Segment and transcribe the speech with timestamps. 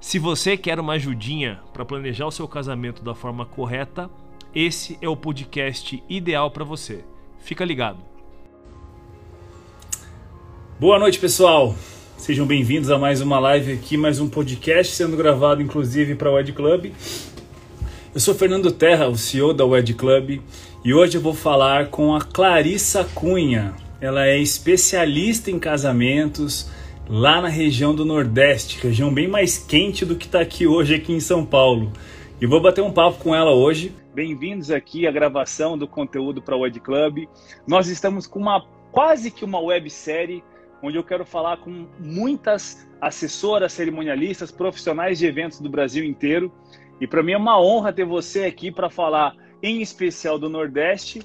[0.00, 4.08] Se você quer uma ajudinha para planejar o seu casamento da forma correta,
[4.54, 7.04] esse é o podcast ideal para você.
[7.40, 7.98] Fica ligado.
[10.80, 11.76] Boa noite, pessoal.
[12.16, 16.40] Sejam bem-vindos a mais uma live aqui, mais um podcast sendo gravado inclusive para o
[16.40, 16.92] Ed Club.
[18.14, 20.40] Eu sou Fernando Terra, o CEO da Wed Club,
[20.82, 23.74] e hoje eu vou falar com a Clarissa Cunha.
[24.00, 26.70] Ela é especialista em casamentos
[27.10, 31.12] lá na região do Nordeste, região bem mais quente do que está aqui hoje aqui
[31.12, 31.90] em São Paulo.
[32.40, 33.92] E vou bater um papo com ela hoje.
[34.14, 37.24] Bem-vindos aqui à gravação do conteúdo para o Wed Club.
[37.66, 40.44] Nós estamos com uma quase que uma websérie
[40.80, 46.52] onde eu quero falar com muitas assessoras, cerimonialistas, profissionais de eventos do Brasil inteiro.
[47.00, 51.22] E para mim é uma honra ter você aqui para falar, em especial do Nordeste.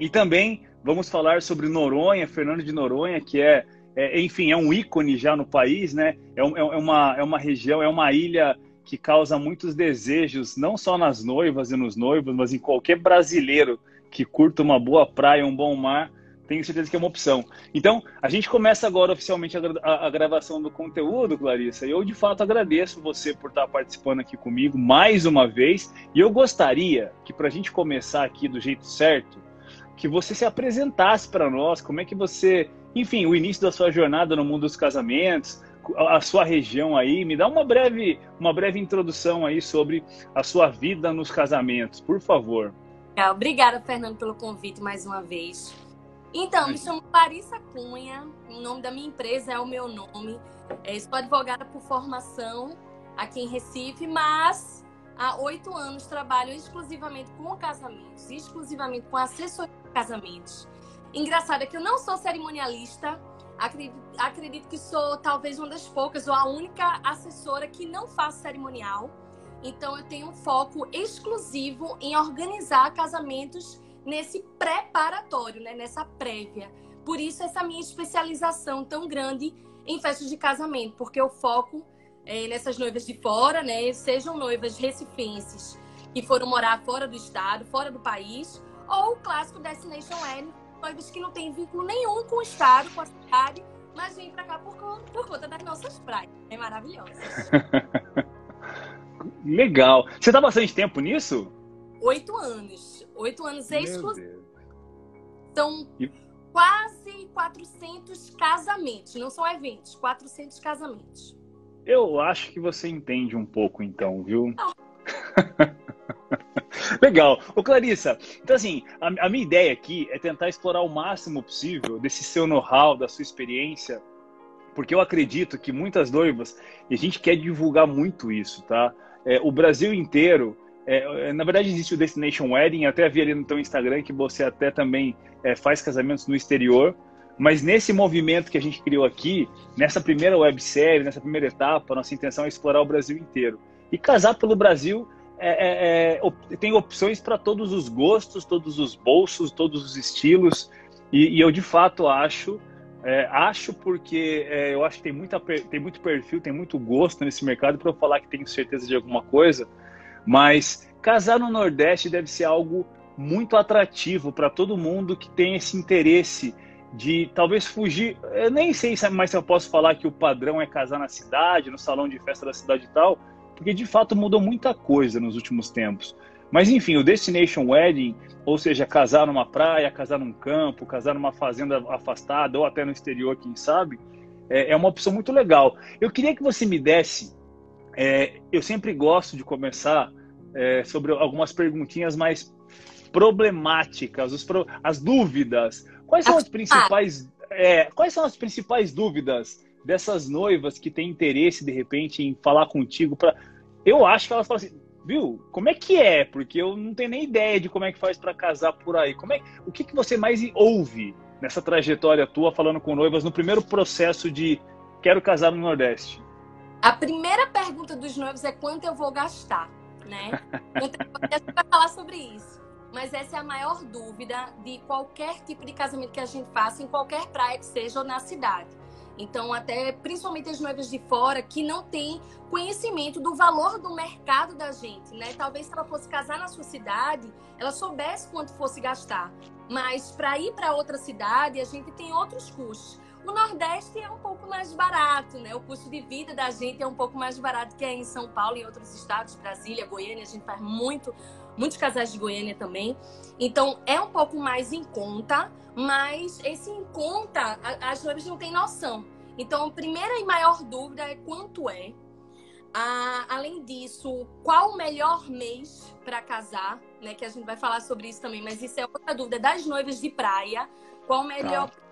[0.00, 3.64] E também vamos falar sobre Noronha, Fernando de Noronha, que é,
[3.94, 6.16] é enfim, é um ícone já no país, né?
[6.34, 10.76] É, um, é, uma, é uma região, é uma ilha que causa muitos desejos, não
[10.76, 13.78] só nas noivas e nos noivos, mas em qualquer brasileiro
[14.10, 16.10] que curta uma boa praia, um bom mar
[16.52, 17.44] tenho certeza que é uma opção.
[17.72, 22.04] Então, a gente começa agora oficialmente a, a, a, gravação do conteúdo, Clarissa, e eu
[22.04, 25.92] de fato agradeço você por estar participando aqui comigo mais uma vez.
[26.14, 29.38] E eu gostaria que, para a gente começar aqui do jeito certo,
[29.96, 33.90] que você se apresentasse para nós, como é que você, enfim, o início da sua
[33.90, 35.62] jornada no mundo dos casamentos,
[35.96, 40.04] a sua região aí, me dá uma breve, uma breve introdução aí sobre
[40.34, 42.72] a sua vida nos casamentos, por favor.
[43.30, 45.74] Obrigada, Fernando, pelo convite mais uma vez.
[46.32, 50.38] Então, me chamo Larissa Cunha, o nome da minha empresa é o meu nome.
[50.84, 52.74] Eu sou advogada por formação
[53.16, 54.82] aqui em Recife, mas
[55.18, 60.66] há oito anos trabalho exclusivamente com casamentos, exclusivamente com assessoria de casamentos.
[61.14, 63.20] Engraçado é que eu não sou cerimonialista,
[63.58, 68.36] acredito, acredito que sou talvez uma das poucas ou a única assessora que não faz
[68.36, 69.10] cerimonial.
[69.62, 76.70] Então, eu tenho um foco exclusivo em organizar casamentos nesse preparatório, né, nessa prévia.
[77.04, 79.54] Por isso essa minha especialização tão grande
[79.86, 81.84] em festas de casamento, porque eu foco
[82.24, 85.78] é, nessas noivas de fora, né, sejam noivas recifenses
[86.14, 90.52] que foram morar fora do estado, fora do país, ou o clássico Destination Wedding,
[90.82, 94.44] noivas que não têm vínculo nenhum com o estado, com a cidade, mas vêm para
[94.44, 94.74] cá por,
[95.12, 96.30] por conta das nossas praias.
[96.50, 97.12] É maravilhoso.
[99.46, 100.04] Legal.
[100.20, 101.50] Você está bastante tempo nisso?
[102.00, 103.06] Oito anos.
[103.14, 104.42] Oito anos exclusivos.
[105.54, 106.10] São e...
[106.52, 109.14] quase 400 casamentos.
[109.14, 111.36] Não são eventos, 400 casamentos.
[111.86, 114.54] Eu acho que você entende um pouco, então, viu?
[117.00, 117.40] Legal.
[117.54, 121.98] Ô, Clarissa, então assim, a, a, minha ideia aqui é tentar explorar o máximo possível
[121.98, 124.02] desse seu know-how, da sua experiência,
[124.74, 126.58] porque eu acredito que muitas noivas,
[126.88, 128.92] e a gente quer divulgar muito isso, tá?
[129.24, 133.34] É, o Brasil inteiro é, é, na verdade, existe o Destination Wedding, até vi ali
[133.34, 136.94] no teu Instagram que você até também é, faz casamentos no exterior.
[137.38, 142.14] Mas nesse movimento que a gente criou aqui, nessa primeira websérie, nessa primeira etapa, nossa
[142.14, 143.58] intenção é explorar o Brasil inteiro.
[143.90, 145.08] E casar pelo Brasil
[145.42, 150.70] é, é, é tem opções para todos os gostos, todos os bolsos, todos os estilos.
[151.12, 152.60] E, e eu de fato acho,
[153.04, 157.44] é, acho porque eu acho que tem, muita, tem muito perfil, tem muito gosto nesse
[157.44, 159.68] mercado para eu falar que tenho certeza de alguma coisa
[160.26, 162.86] mas casar no Nordeste deve ser algo
[163.16, 166.54] muito atrativo para todo mundo que tem esse interesse
[166.94, 168.16] de talvez fugir.
[168.32, 171.70] Eu nem sei mais se eu posso falar que o padrão é casar na cidade,
[171.70, 173.18] no salão de festa da cidade e tal,
[173.62, 176.16] porque de fato mudou muita coisa nos últimos tempos.
[176.50, 181.32] Mas enfim, o Destination Wedding, ou seja, casar numa praia, casar num campo, casar numa
[181.32, 184.00] fazenda afastada ou até no exterior, quem sabe,
[184.50, 185.76] é, é uma opção muito legal.
[186.00, 187.32] Eu queria que você me desse
[187.96, 190.12] é, eu sempre gosto de começar
[190.54, 192.52] é, sobre algumas perguntinhas mais
[193.12, 194.44] problemáticas, os,
[194.82, 195.86] as dúvidas.
[196.06, 201.64] Quais são as principais, é, quais são as principais dúvidas dessas noivas que têm interesse
[201.64, 203.14] de repente em falar contigo?
[203.14, 203.36] Pra...
[203.84, 205.44] Eu acho que elas falam assim, viu?
[205.50, 206.24] Como é que é?
[206.24, 209.14] Porque eu não tenho nem ideia de como é que faz para casar por aí.
[209.14, 213.32] Como é, o que, que você mais ouve nessa trajetória tua falando com noivas no
[213.32, 214.60] primeiro processo de
[215.02, 216.22] quero casar no Nordeste?
[216.80, 219.68] A primeira pergunta dos noivos é quanto eu vou gastar,
[220.06, 220.40] né?
[220.74, 220.96] a gente
[221.54, 222.60] vai falar sobre isso.
[222.92, 226.82] Mas essa é a maior dúvida de qualquer tipo de casamento que a gente faça,
[226.82, 228.81] em qualquer praia que seja ou na cidade.
[229.18, 232.20] Então, até principalmente as noivas de fora que não têm
[232.50, 235.32] conhecimento do valor do mercado da gente, né?
[235.34, 239.32] Talvez se ela fosse casar na sua cidade, ela soubesse quanto fosse gastar.
[239.68, 243.00] Mas para ir para outra cidade, a gente tem outros custos.
[243.24, 245.54] O Nordeste é um pouco mais barato, né?
[245.54, 248.28] O custo de vida da gente é um pouco mais barato que é em São
[248.28, 251.14] Paulo e outros estados, Brasília, Goiânia, a gente faz muito,
[251.56, 252.96] muitos casais de Goiânia também.
[253.38, 258.52] Então é um pouco mais em conta, mas esse em conta, as noivas não têm
[258.52, 259.04] noção.
[259.38, 261.94] Então, a primeira e maior dúvida é quanto é.
[262.74, 267.14] Ah, além disso, qual o melhor mês para casar, né?
[267.14, 270.00] Que a gente vai falar sobre isso também, mas isso é outra dúvida das noivas
[270.00, 270.68] de praia.
[271.06, 271.82] Qual o melhor tá.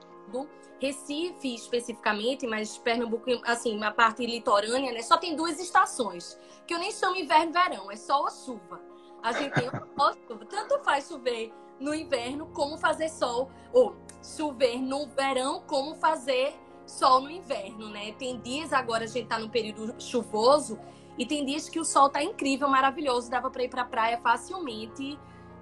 [0.81, 5.03] Recife especificamente, mas Pernambuco, assim, a parte litorânea, né?
[5.03, 8.81] Só tem duas estações, que eu nem chamo inverno e verão, é sol ou chuva.
[9.23, 10.47] A gente tem sol chuva.
[10.47, 16.55] Tanto faz chover no inverno como fazer sol, ou chover no verão como fazer
[16.87, 18.12] sol no inverno, né?
[18.12, 20.79] Tem dias agora a gente tá no período chuvoso
[21.17, 25.19] e tem dias que o sol tá incrível, maravilhoso, dava para ir para praia facilmente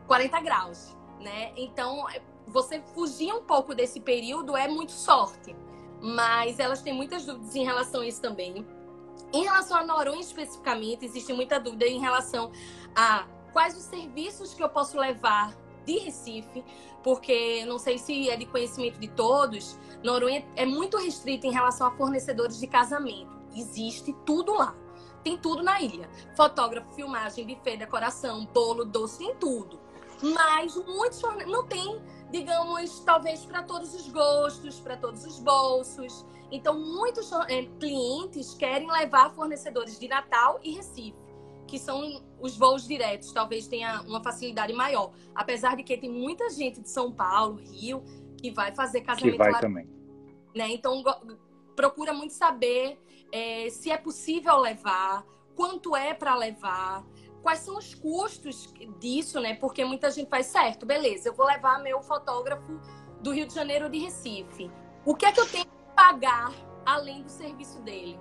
[0.07, 1.53] 40 graus, né?
[1.57, 2.07] Então,
[2.47, 5.55] você fugir um pouco desse período é muito sorte.
[6.01, 8.65] Mas elas têm muitas dúvidas em relação a isso também.
[9.33, 12.51] Em relação a Noronha especificamente, existe muita dúvida em relação
[12.95, 15.55] a quais os serviços que eu posso levar
[15.89, 16.65] de Recife,
[17.03, 21.87] porque não sei se é de conhecimento de todos, Noronha é muito restrita em relação
[21.87, 23.37] a fornecedores de casamento.
[23.57, 24.77] Existe tudo lá.
[25.25, 26.09] Tem tudo na ilha.
[26.37, 29.81] Fotógrafo, filmagem, buffet, decoração, bolo, doce, tem tudo.
[30.23, 32.01] Mas muitos não tem
[32.31, 36.27] digamos, talvez para todos os gostos, para todos os bolsos.
[36.51, 41.17] Então, muitos é, clientes querem levar fornecedores de Natal e Recife,
[41.69, 45.13] que são os voos diretos, talvez tenha uma facilidade maior.
[45.35, 48.03] Apesar de que tem muita gente de São Paulo, Rio,
[48.39, 49.61] que vai fazer casamento que vai lá.
[49.61, 49.87] também.
[50.57, 50.71] Né?
[50.71, 51.05] Então,
[51.77, 52.99] procura muito saber
[53.31, 55.25] é, se é possível levar,
[55.55, 57.05] quanto é para levar
[57.43, 59.55] quais são os custos disso, né?
[59.55, 62.81] Porque muita gente faz certo, beleza, eu vou levar meu fotógrafo
[63.23, 64.71] do Rio de Janeiro ou de Recife.
[65.05, 66.53] O que é que eu tenho que pagar
[66.85, 68.19] além do serviço dele?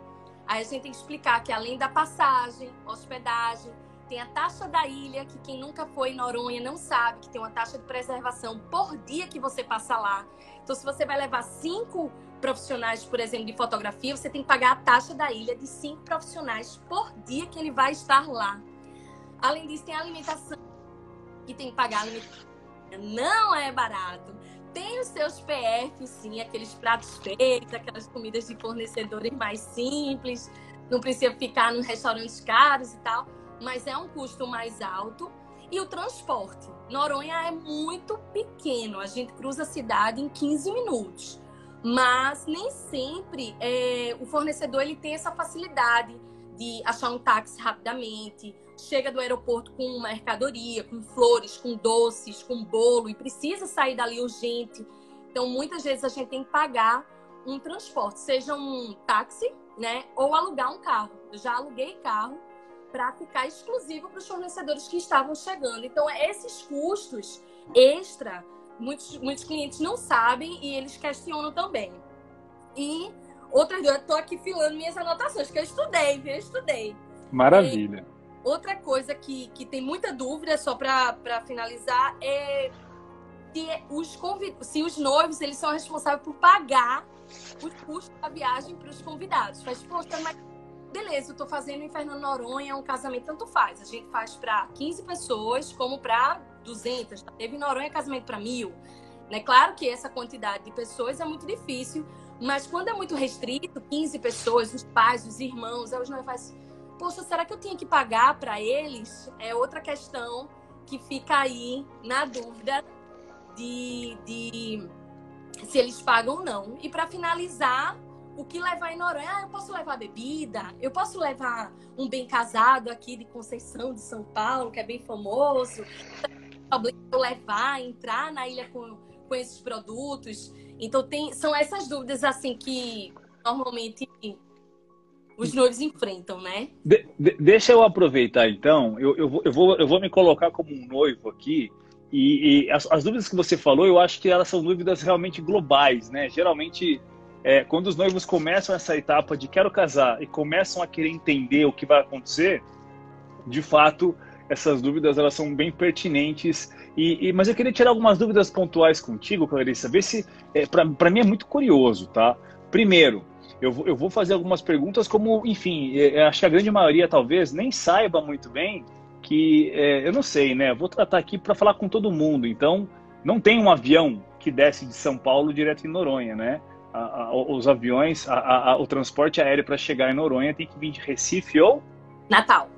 [0.47, 3.71] Aí a gente tem que explicar que além da passagem, hospedagem,
[4.07, 7.41] tem a taxa da ilha, que quem nunca foi em Noronha não sabe, que tem
[7.41, 10.25] uma taxa de preservação por dia que você passa lá.
[10.63, 12.09] Então, se você vai levar cinco
[12.39, 16.03] profissionais, por exemplo, de fotografia, você tem que pagar a taxa da ilha de cinco
[16.03, 18.61] profissionais por dia que ele vai estar lá.
[19.41, 20.57] Além disso, tem a alimentação,
[21.45, 22.47] que tem que pagar a alimentação.
[22.99, 24.33] Não é barato.
[24.77, 30.51] Tem os seus PF, sim, aqueles pratos feitos, aquelas comidas de fornecedores mais simples.
[30.87, 33.25] Não precisa ficar nos restaurantes caros e tal.
[33.59, 35.31] Mas é um custo mais alto.
[35.71, 36.69] E o transporte.
[36.91, 38.99] Noronha é muito pequeno.
[38.99, 41.41] A gente cruza a cidade em 15 minutos.
[41.83, 46.15] Mas nem sempre é, o fornecedor ele tem essa facilidade
[46.57, 52.63] de achar um táxi rapidamente, chega do aeroporto com mercadoria, com flores, com doces, com
[52.63, 54.85] bolo e precisa sair dali urgente.
[55.29, 57.05] Então, muitas vezes a gente tem que pagar
[57.45, 61.11] um transporte, seja um táxi, né, ou alugar um carro.
[61.31, 62.39] Eu já aluguei carro
[62.91, 65.85] para ficar exclusivo para os fornecedores que estavam chegando.
[65.85, 67.41] Então, esses custos
[67.75, 68.43] extra,
[68.79, 71.93] muitos, muitos clientes não sabem e eles questionam também.
[72.75, 73.11] E
[73.51, 76.33] outra, eu estou aqui filando minhas anotações, que eu estudei, viu?
[76.33, 76.95] Eu estudei.
[77.31, 78.05] Maravilha.
[78.13, 82.71] E, Outra coisa que, que tem muita dúvida, só para finalizar, é
[83.53, 84.55] se os, convid...
[84.61, 87.05] se os noivos eles são responsáveis por pagar
[87.61, 89.63] os custos da viagem para os convidados.
[89.63, 90.37] Faz, poxa, mas
[90.93, 93.81] beleza, eu estou fazendo em Fernando Noronha um casamento, tanto faz.
[93.81, 97.23] A gente faz para 15 pessoas como para 200.
[97.37, 98.73] Teve em Noronha casamento para mil.
[99.29, 99.41] Né?
[99.41, 102.05] Claro que essa quantidade de pessoas é muito difícil,
[102.41, 106.67] mas quando é muito restrito, 15 pessoas, os pais, os irmãos, aí os fazem
[106.97, 109.31] poxa, será que eu tinha que pagar para eles?
[109.39, 110.49] É outra questão
[110.85, 112.83] que fica aí na dúvida
[113.55, 114.89] de, de
[115.65, 116.77] se eles pagam ou não.
[116.81, 117.97] E para finalizar,
[118.37, 119.29] o que levar em Noronha?
[119.29, 124.01] Ah, eu posso levar bebida, eu posso levar um bem casado aqui de Conceição de
[124.01, 125.83] São Paulo, que é bem famoso.
[127.11, 130.53] Levar, entrar na ilha com, com esses produtos.
[130.79, 134.07] Então tem, são essas dúvidas assim que normalmente
[135.37, 136.69] os noivos enfrentam, né?
[136.83, 140.49] De, de, deixa eu aproveitar então, eu, eu, vou, eu, vou, eu vou me colocar
[140.51, 141.71] como um noivo aqui,
[142.11, 145.41] e, e as, as, dúvidas que você falou, eu acho que elas são dúvidas realmente
[145.41, 146.29] globais, né?
[146.29, 147.01] Geralmente,
[147.43, 151.65] é, quando os noivos começam essa etapa de quero casar e começam a querer entender
[151.65, 152.63] o que vai acontecer,
[153.45, 154.15] de fato,
[154.49, 156.73] essas dúvidas elas são bem pertinentes.
[156.95, 159.89] E, e mas eu queria tirar algumas dúvidas pontuais contigo, Clarissa.
[159.89, 162.35] Ver se é, para mim é muito curioso, tá?
[162.71, 163.23] Primeiro,
[163.61, 167.51] eu, eu vou fazer algumas perguntas como, enfim, é, acho que a grande maioria talvez
[167.51, 168.85] nem saiba muito bem
[169.21, 170.73] que é, eu não sei, né?
[170.73, 172.47] Vou tratar aqui para falar com todo mundo.
[172.47, 172.87] Então,
[173.23, 176.61] não tem um avião que desce de São Paulo direto em Noronha, né?
[176.93, 180.91] A, a, os aviões, a, o transporte aéreo para chegar em Noronha tem que vir
[180.91, 181.83] de Recife ou
[182.29, 182.69] Natal.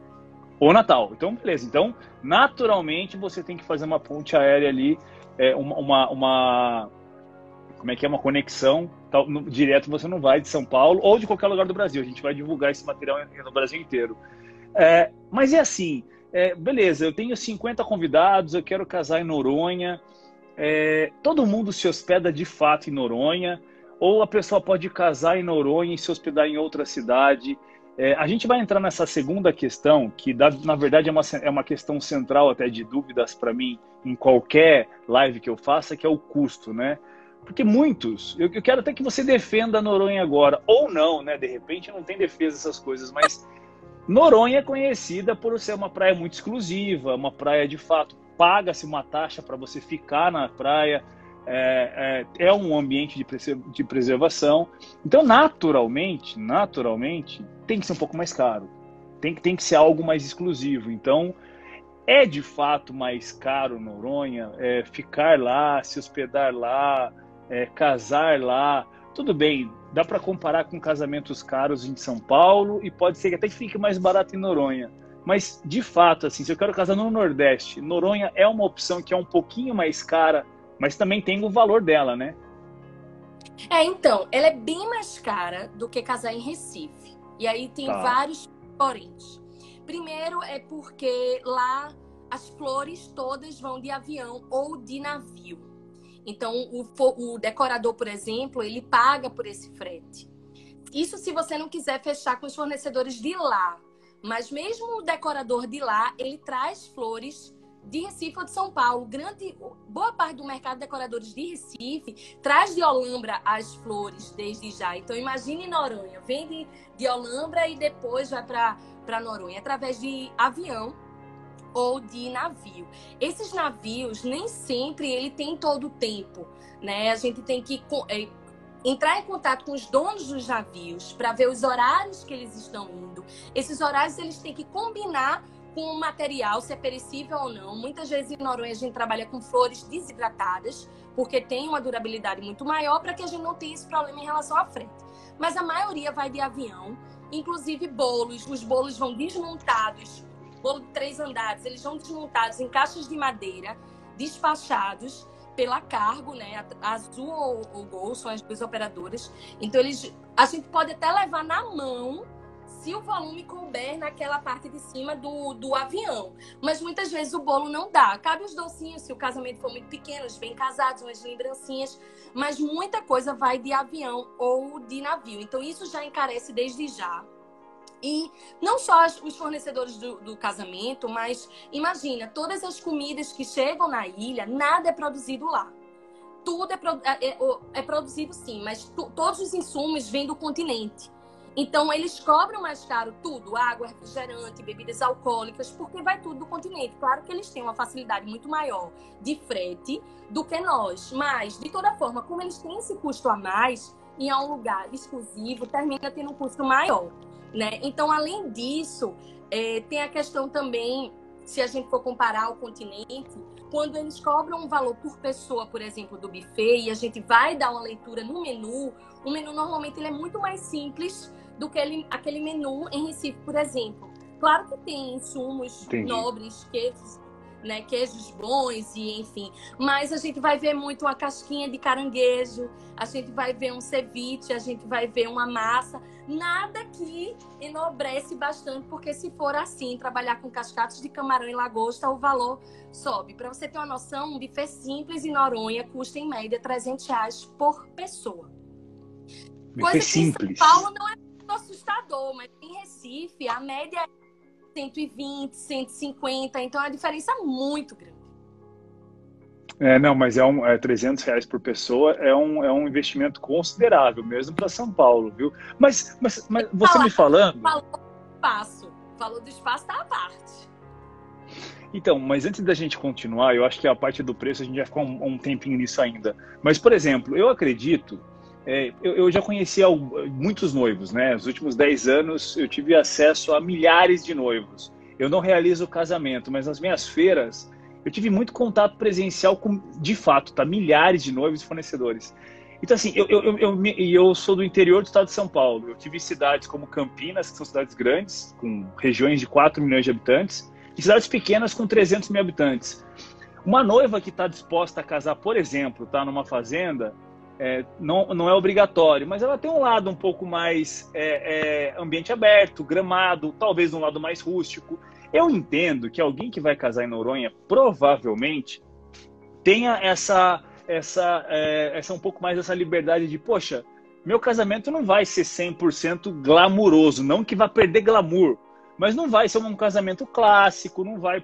[0.60, 1.12] Ou Natal.
[1.14, 1.66] Então, beleza.
[1.66, 4.98] Então, naturalmente, você tem que fazer uma ponte aérea ali,
[5.38, 6.90] é, uma, uma, uma,
[7.78, 9.90] como é que é uma conexão tal, no, direto.
[9.90, 12.02] Você não vai de São Paulo ou de qualquer lugar do Brasil.
[12.02, 14.18] A gente vai divulgar esse material no Brasil inteiro.
[14.76, 20.00] É, mas é assim é, beleza, eu tenho 50 convidados, eu quero casar em Noronha.
[20.56, 23.62] É, todo mundo se hospeda de fato em Noronha,
[24.00, 27.58] ou a pessoa pode casar em Noronha e se hospedar em outra cidade.
[28.02, 31.66] É, a gente vai entrar nessa segunda questão, que na verdade é uma, é uma
[31.66, 36.10] questão central até de dúvidas para mim em qualquer live que eu faça, que é
[36.10, 36.98] o custo, né?
[37.44, 41.38] Porque muitos, eu, eu quero até que você defenda a Noronha agora, ou não, né?
[41.38, 43.46] De repente não tem defesa essas coisas, mas
[44.08, 49.04] Noronha é conhecida por ser uma praia muito exclusiva, uma praia de fato paga-se uma
[49.04, 51.04] taxa para você ficar na praia,
[51.52, 54.70] é, é, é um ambiente de, de preservação.
[55.06, 58.70] Então, naturalmente, naturalmente, tem que ser um pouco mais caro,
[59.20, 60.92] tem, tem que ser algo mais exclusivo.
[60.92, 61.34] Então,
[62.06, 67.12] é de fato mais caro Noronha é, ficar lá, se hospedar lá,
[67.50, 68.86] é, casar lá.
[69.14, 73.36] Tudo bem, dá para comparar com casamentos caros em São Paulo e pode ser que
[73.36, 74.92] até fique mais barato em Noronha.
[75.26, 79.14] Mas, de fato, assim, se eu quero casar no Nordeste, Noronha é uma opção que
[79.14, 80.46] é um pouquinho mais cara,
[80.80, 82.36] mas também tem o valor dela, né?
[83.70, 87.18] É, então, ela é bem mais cara do que casar em Recife.
[87.38, 88.02] E aí tem tá.
[88.02, 89.42] vários poréns.
[89.86, 91.90] Primeiro é porque lá
[92.32, 95.60] as flores todas vão de avião ou de navio.
[96.26, 96.86] Então, o,
[97.34, 100.30] o decorador, por exemplo, ele paga por esse frete.
[100.94, 103.80] Isso se você não quiser fechar com os fornecedores de lá.
[104.22, 109.06] Mas mesmo o decorador de lá, ele traz flores de Recife ou de São Paulo.
[109.06, 109.58] Grande,
[109.88, 114.98] boa parte do mercado de decoradores de Recife traz de Olambra as flores desde já.
[114.98, 116.68] Então imagine Noronha, vem de,
[116.98, 120.96] de Olambra e depois vai para Noronha através de avião
[121.74, 122.88] ou de navio.
[123.20, 126.48] Esses navios nem sempre ele tem todo o tempo,
[126.82, 127.12] né?
[127.12, 128.28] A gente tem que é,
[128.84, 132.90] entrar em contato com os donos dos navios para ver os horários que eles estão
[132.90, 133.26] indo.
[133.54, 135.44] Esses horários eles têm que combinar
[135.74, 137.76] com o material, se é perecível ou não.
[137.76, 142.66] Muitas vezes em Noronha a gente trabalha com flores desidratadas, porque tem uma durabilidade muito
[142.66, 144.94] maior para que a gente não tenha esse problema em relação à frente.
[145.38, 146.98] Mas a maioria vai de avião,
[147.32, 148.46] inclusive bolos.
[148.48, 150.24] Os bolos vão desmontados
[150.62, 153.78] bolo de três andares, eles vão desmontados em caixas de madeira,
[154.18, 156.66] despachados pela Cargo, né?
[156.82, 159.32] Azul ou, o Gol são as duas operadoras.
[159.60, 162.26] Então eles, a gente pode até levar na mão
[162.80, 166.34] se o volume couber naquela parte de cima do, do avião.
[166.62, 168.18] Mas muitas vezes o bolo não dá.
[168.18, 172.00] Cabe os docinhos, se o casamento for muito pequeno, os bem casados, umas lembrancinhas.
[172.34, 175.42] Mas muita coisa vai de avião ou de navio.
[175.42, 177.26] Então isso já encarece desde já.
[178.02, 178.32] E
[178.62, 184.08] não só os fornecedores do, do, casamento, mas imagina, todas as comidas que chegam na
[184.08, 185.70] ilha, nada é produzido lá.
[186.46, 186.80] Tudo é,
[187.20, 187.38] é, é,
[187.74, 191.12] é produzido sim, mas todos os insumos vêm do continente.
[191.62, 196.96] Então, eles cobram mais caro tudo, água, refrigerante, bebidas alcoólicas, porque vai tudo do continente.
[196.98, 198.90] Claro que eles têm uma facilidade muito maior
[199.20, 203.36] de frete do que nós, mas, de toda forma, como eles têm esse custo a
[203.36, 207.12] mais, e é um lugar exclusivo, termina tendo um custo maior.
[207.54, 207.72] Né?
[207.84, 209.14] Então, além disso,
[209.52, 211.12] é, tem a questão também,
[211.44, 213.38] se a gente for comparar o continente,
[213.70, 217.58] quando eles cobram um valor por pessoa, por exemplo, do buffet, e a gente vai
[217.58, 218.94] dar uma leitura no menu,
[219.26, 223.38] o menu normalmente ele é muito mais simples do que ele, aquele menu em Recife,
[223.46, 224.10] por exemplo.
[224.40, 226.08] Claro que tem insumos Entendi.
[226.08, 227.20] nobres, queijos,
[227.62, 229.52] né, queijos bons e enfim.
[229.78, 233.82] Mas a gente vai ver muito uma casquinha de caranguejo, a gente vai ver um
[233.82, 236.02] ceviche, a gente vai ver uma massa.
[236.26, 242.10] Nada que enobrece bastante, porque se for assim, trabalhar com cascatos de camarão e lagosta,
[242.10, 242.62] o valor
[242.94, 243.34] sobe.
[243.34, 247.46] Para você ter uma noção, um buffet simples em Noronha custa em média 300 reais
[247.58, 248.50] por pessoa.
[249.76, 250.52] Buffet Coisa que simples.
[250.52, 256.82] em São Paulo não é assustador, mas em Recife a média é 120, 150, então
[256.82, 258.20] é uma diferença muito grande.
[259.80, 263.40] É, não, mas é, um, é 300 reais por pessoa, é um, é um investimento
[263.40, 265.54] considerável, mesmo para São Paulo, viu?
[265.78, 267.62] Mas, mas, mas você me falando.
[267.62, 268.00] Falou do
[268.36, 268.92] espaço.
[269.18, 270.70] Falou do espaço tá à parte.
[271.94, 274.76] Então, mas antes da gente continuar, eu acho que a parte do preço a gente
[274.76, 276.36] vai ficar um, um tempinho nisso ainda.
[276.62, 278.20] Mas, por exemplo, eu acredito,
[278.70, 279.82] é, eu, eu, já conheci
[280.32, 281.34] muitos noivos, né?
[281.34, 284.94] Nos últimos 10 anos eu tive acesso a milhares de noivos.
[285.18, 287.68] Eu não realizo casamento, mas nas minhas feiras
[288.06, 290.64] eu tive muito contato presencial com, de fato, tá?
[290.64, 292.36] Milhares de noivos e fornecedores.
[292.82, 295.90] Então, assim, eu, eu, eu, eu, sou do interior do estado de São Paulo.
[295.90, 300.12] Eu tive cidades como Campinas, que são cidades grandes, com regiões de 4 milhões de
[300.12, 303.04] habitantes, e cidades pequenas com 300 mil habitantes.
[303.66, 307.14] Uma noiva que está disposta a casar, por exemplo, tá numa fazenda,
[307.60, 312.02] é, não, não é obrigatório, mas ela tem um lado um pouco mais é, é,
[312.02, 314.98] ambiente aberto, gramado, talvez um lado mais rústico.
[315.34, 318.82] Eu entendo que alguém que vai casar em Noronha provavelmente
[319.64, 323.86] tenha essa essa, é, essa um pouco mais essa liberdade de, poxa,
[324.26, 328.58] meu casamento não vai ser 100% glamuroso, não que vá perder glamour,
[328.98, 331.44] mas não vai ser um casamento clássico, não vai,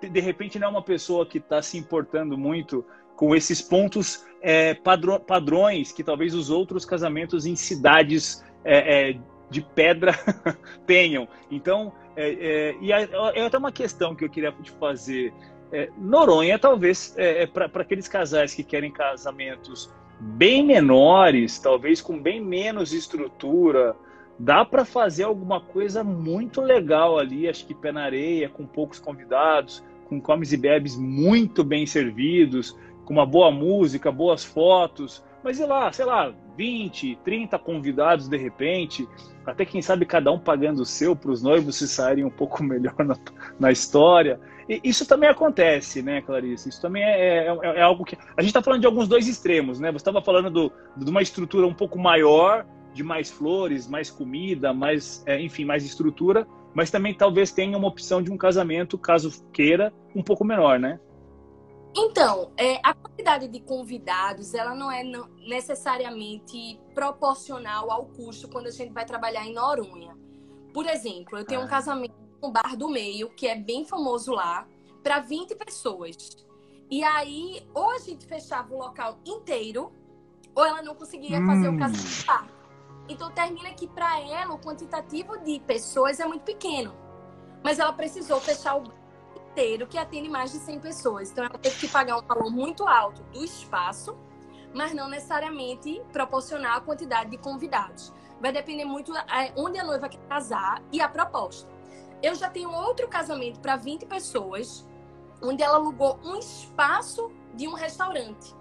[0.00, 2.84] de repente não é uma pessoa que está se importando muito
[3.16, 9.18] com esses pontos é, padrões que talvez os outros casamentos em cidades é, é,
[9.50, 10.12] de pedra
[10.86, 11.26] tenham.
[11.50, 15.32] Então, é, é, e é até uma questão que eu queria te fazer
[15.72, 17.16] é, Noronha, talvez,
[17.52, 19.90] para aqueles casais que querem casamentos
[20.20, 23.96] bem menores, talvez com bem menos estrutura,
[24.38, 28.98] dá para fazer alguma coisa muito legal ali, acho que pé na areia, com poucos
[28.98, 35.58] convidados, com comes e bebes muito bem servidos, com uma boa música, boas fotos, mas
[35.58, 39.06] sei lá, sei lá, 20, 30 convidados de repente,
[39.44, 42.62] até quem sabe cada um pagando o seu para os noivos se saírem um pouco
[42.64, 43.16] melhor na,
[43.58, 44.40] na história.
[44.68, 46.70] E isso também acontece, né, Clarice?
[46.70, 48.16] Isso também é, é, é algo que.
[48.36, 49.92] A gente está falando de alguns dois extremos, né?
[49.92, 54.72] Você estava falando do, de uma estrutura um pouco maior, de mais flores, mais comida,
[54.72, 59.44] mais, é, enfim, mais estrutura, mas também talvez tenha uma opção de um casamento, caso
[59.52, 60.98] queira, um pouco menor, né?
[61.96, 68.66] Então, é, a quantidade de convidados, ela não é não, necessariamente proporcional ao custo quando
[68.66, 70.16] a gente vai trabalhar em Noronha.
[70.72, 71.64] Por exemplo, eu tenho ah.
[71.64, 74.66] um casamento no Bar do Meio, que é bem famoso lá,
[75.04, 76.16] para 20 pessoas.
[76.90, 79.92] E aí, ou a gente fechava o local inteiro,
[80.52, 81.46] ou ela não conseguia hum.
[81.46, 81.78] fazer o hum.
[81.78, 82.48] casamento lá.
[83.08, 86.92] Então, termina que para ela, o quantitativo de pessoas é muito pequeno.
[87.62, 89.03] Mas ela precisou fechar o bar
[89.54, 91.30] inteiro, que atende mais de 100 pessoas.
[91.30, 94.16] Então, ela teve que pagar um valor muito alto do espaço,
[94.74, 98.12] mas não necessariamente proporcional à quantidade de convidados.
[98.40, 101.72] Vai depender muito é, onde a noiva quer casar e a proposta.
[102.20, 104.84] Eu já tenho outro casamento para 20 pessoas,
[105.40, 108.52] onde ela alugou um espaço de um restaurante.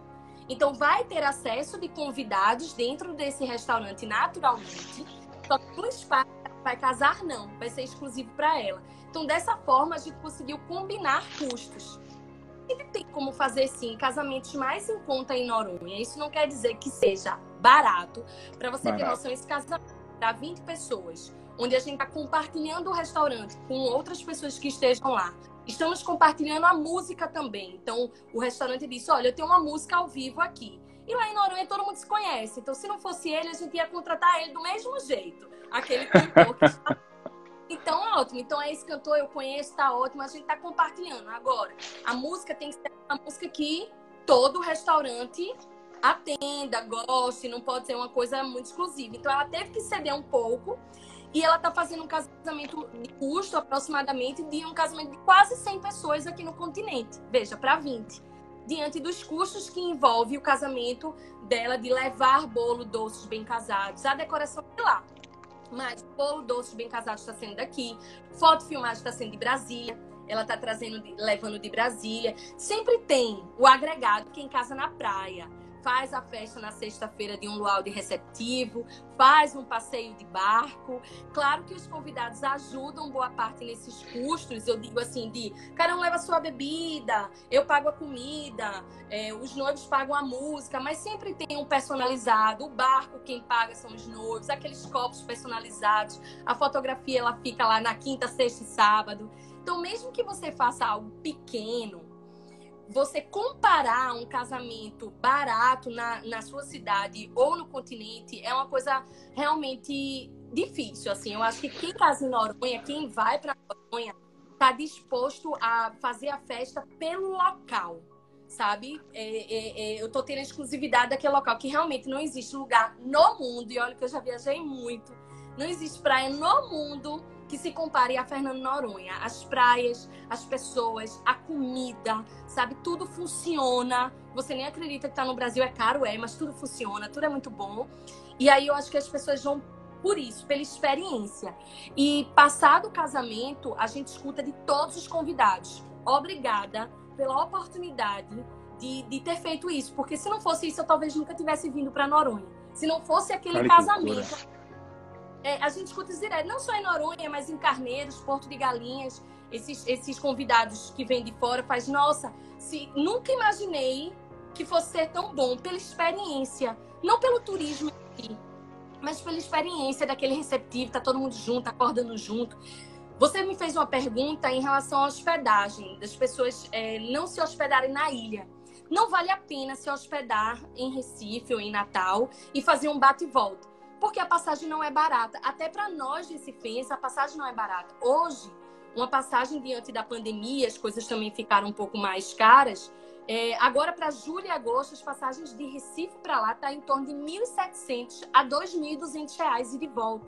[0.48, 5.06] Então, vai ter acesso de convidados dentro desse restaurante naturalmente.
[5.48, 6.30] Só que o espaço
[6.64, 7.48] vai casar, não.
[7.58, 8.82] Vai ser exclusivo para ela.
[9.14, 12.00] Então, dessa forma, a gente conseguiu combinar custos.
[12.68, 16.02] E tem como fazer, sim, casamentos mais em conta em Noronha.
[16.02, 18.26] Isso não quer dizer que seja barato.
[18.58, 19.04] Para você barato.
[19.04, 23.76] ter noção, esse casamento para 20 pessoas onde a gente está compartilhando o restaurante com
[23.76, 25.32] outras pessoas que estejam lá.
[25.68, 27.76] Estamos compartilhando a música também.
[27.76, 30.82] Então, o restaurante disse: Olha, eu tenho uma música ao vivo aqui.
[31.08, 32.62] E lá em Noronha todo mundo se conhece.
[32.62, 35.48] Então, se não fosse ele, a gente ia contratar ele do mesmo jeito.
[35.70, 36.98] Aquele cantor que está.
[38.24, 38.40] Ótimo.
[38.40, 40.22] Então, é esse cantor, eu conheço, está ótimo.
[40.22, 41.28] A gente está compartilhando.
[41.30, 41.74] Agora,
[42.06, 43.90] a música tem que ser uma música que
[44.26, 45.54] todo restaurante
[46.02, 47.50] atenda, goste.
[47.50, 49.18] Não pode ser uma coisa muito exclusiva.
[49.18, 50.80] Então, ela teve que ceder um pouco
[51.34, 55.82] e ela está fazendo um casamento de custo aproximadamente de um casamento de quase 100
[55.82, 57.20] pessoas aqui no continente.
[57.30, 58.22] Veja, para 20.
[58.66, 61.14] Diante dos custos que envolve o casamento
[61.50, 65.04] dela de levar bolo doces bem casados, a decoração de lá.
[65.74, 67.98] Mas bolo doces bem casados está sendo daqui,
[68.32, 72.36] foto filmagem está sendo de Brasília, ela está trazendo, levando de Brasília.
[72.58, 77.58] Sempre tem o agregado quem casa na praia faz a festa na sexta-feira de um
[77.58, 78.86] luau de receptivo,
[79.18, 81.02] faz um passeio de barco.
[81.34, 84.68] Claro que os convidados ajudam boa parte nesses custos.
[84.68, 89.56] Eu digo assim, de cada um leva sua bebida, eu pago a comida, é, os
[89.56, 92.66] noivos pagam a música, mas sempre tem um personalizado.
[92.66, 96.20] O barco quem paga são os noivos, aqueles copos personalizados.
[96.46, 99.30] A fotografia ela fica lá na quinta, sexta e sábado.
[99.62, 102.03] Então, mesmo que você faça algo pequeno,
[102.94, 109.04] você comparar um casamento barato na, na sua cidade ou no continente é uma coisa
[109.34, 111.12] realmente difícil.
[111.12, 114.16] Assim, eu acho que quem casa em Noronha, quem vai para Noronha,
[114.52, 118.02] está disposto a fazer a festa pelo local,
[118.48, 119.02] sabe?
[119.14, 122.96] É, é, é, eu tô tendo a exclusividade daquele local, que realmente não existe lugar
[123.00, 125.12] no mundo, e olha que eu já viajei muito,
[125.58, 129.14] não existe praia no mundo que se compare a Fernando Noronha.
[129.22, 132.74] As praias, as pessoas, a comida, sabe?
[132.84, 134.12] Tudo funciona.
[134.34, 137.30] Você nem acredita que tá no Brasil, é caro, é, mas tudo funciona, tudo é
[137.30, 137.88] muito bom.
[138.40, 139.62] E aí eu acho que as pessoas vão
[140.02, 141.56] por isso, pela experiência.
[141.96, 145.84] E passado o casamento, a gente escuta de todos os convidados.
[146.04, 148.44] Obrigada pela oportunidade
[148.80, 151.92] de, de ter feito isso, porque se não fosse isso, eu talvez nunca tivesse vindo
[151.92, 152.48] para Noronha.
[152.74, 154.48] Se não fosse aquele Olha casamento
[155.44, 159.22] é, a gente escuta direto, não só em Noronha, mas em Carneiros, Porto de Galinhas,
[159.52, 164.14] esses, esses convidados que vêm de fora, faz, nossa, se nunca imaginei
[164.56, 168.38] que fosse ser tão bom pela experiência, não pelo turismo aqui,
[169.02, 172.58] mas pela experiência daquele receptivo, tá todo mundo junto, acordando junto.
[173.20, 177.92] Você me fez uma pergunta em relação à hospedagem, das pessoas é, não se hospedarem
[177.92, 178.48] na ilha.
[178.90, 183.26] Não vale a pena se hospedar em Recife ou em Natal e fazer um bate
[183.26, 183.73] e volta
[184.04, 185.40] porque a passagem não é barata.
[185.42, 187.96] Até para nós recifenses, a passagem não é barata.
[188.02, 188.52] Hoje,
[188.94, 192.92] uma passagem diante da pandemia, as coisas também ficaram um pouco mais caras.
[193.30, 197.06] É, agora, para julho e agosto, as passagens de Recife para lá tá em torno
[197.06, 200.28] de 1.700 a 2.200 reais e de volta.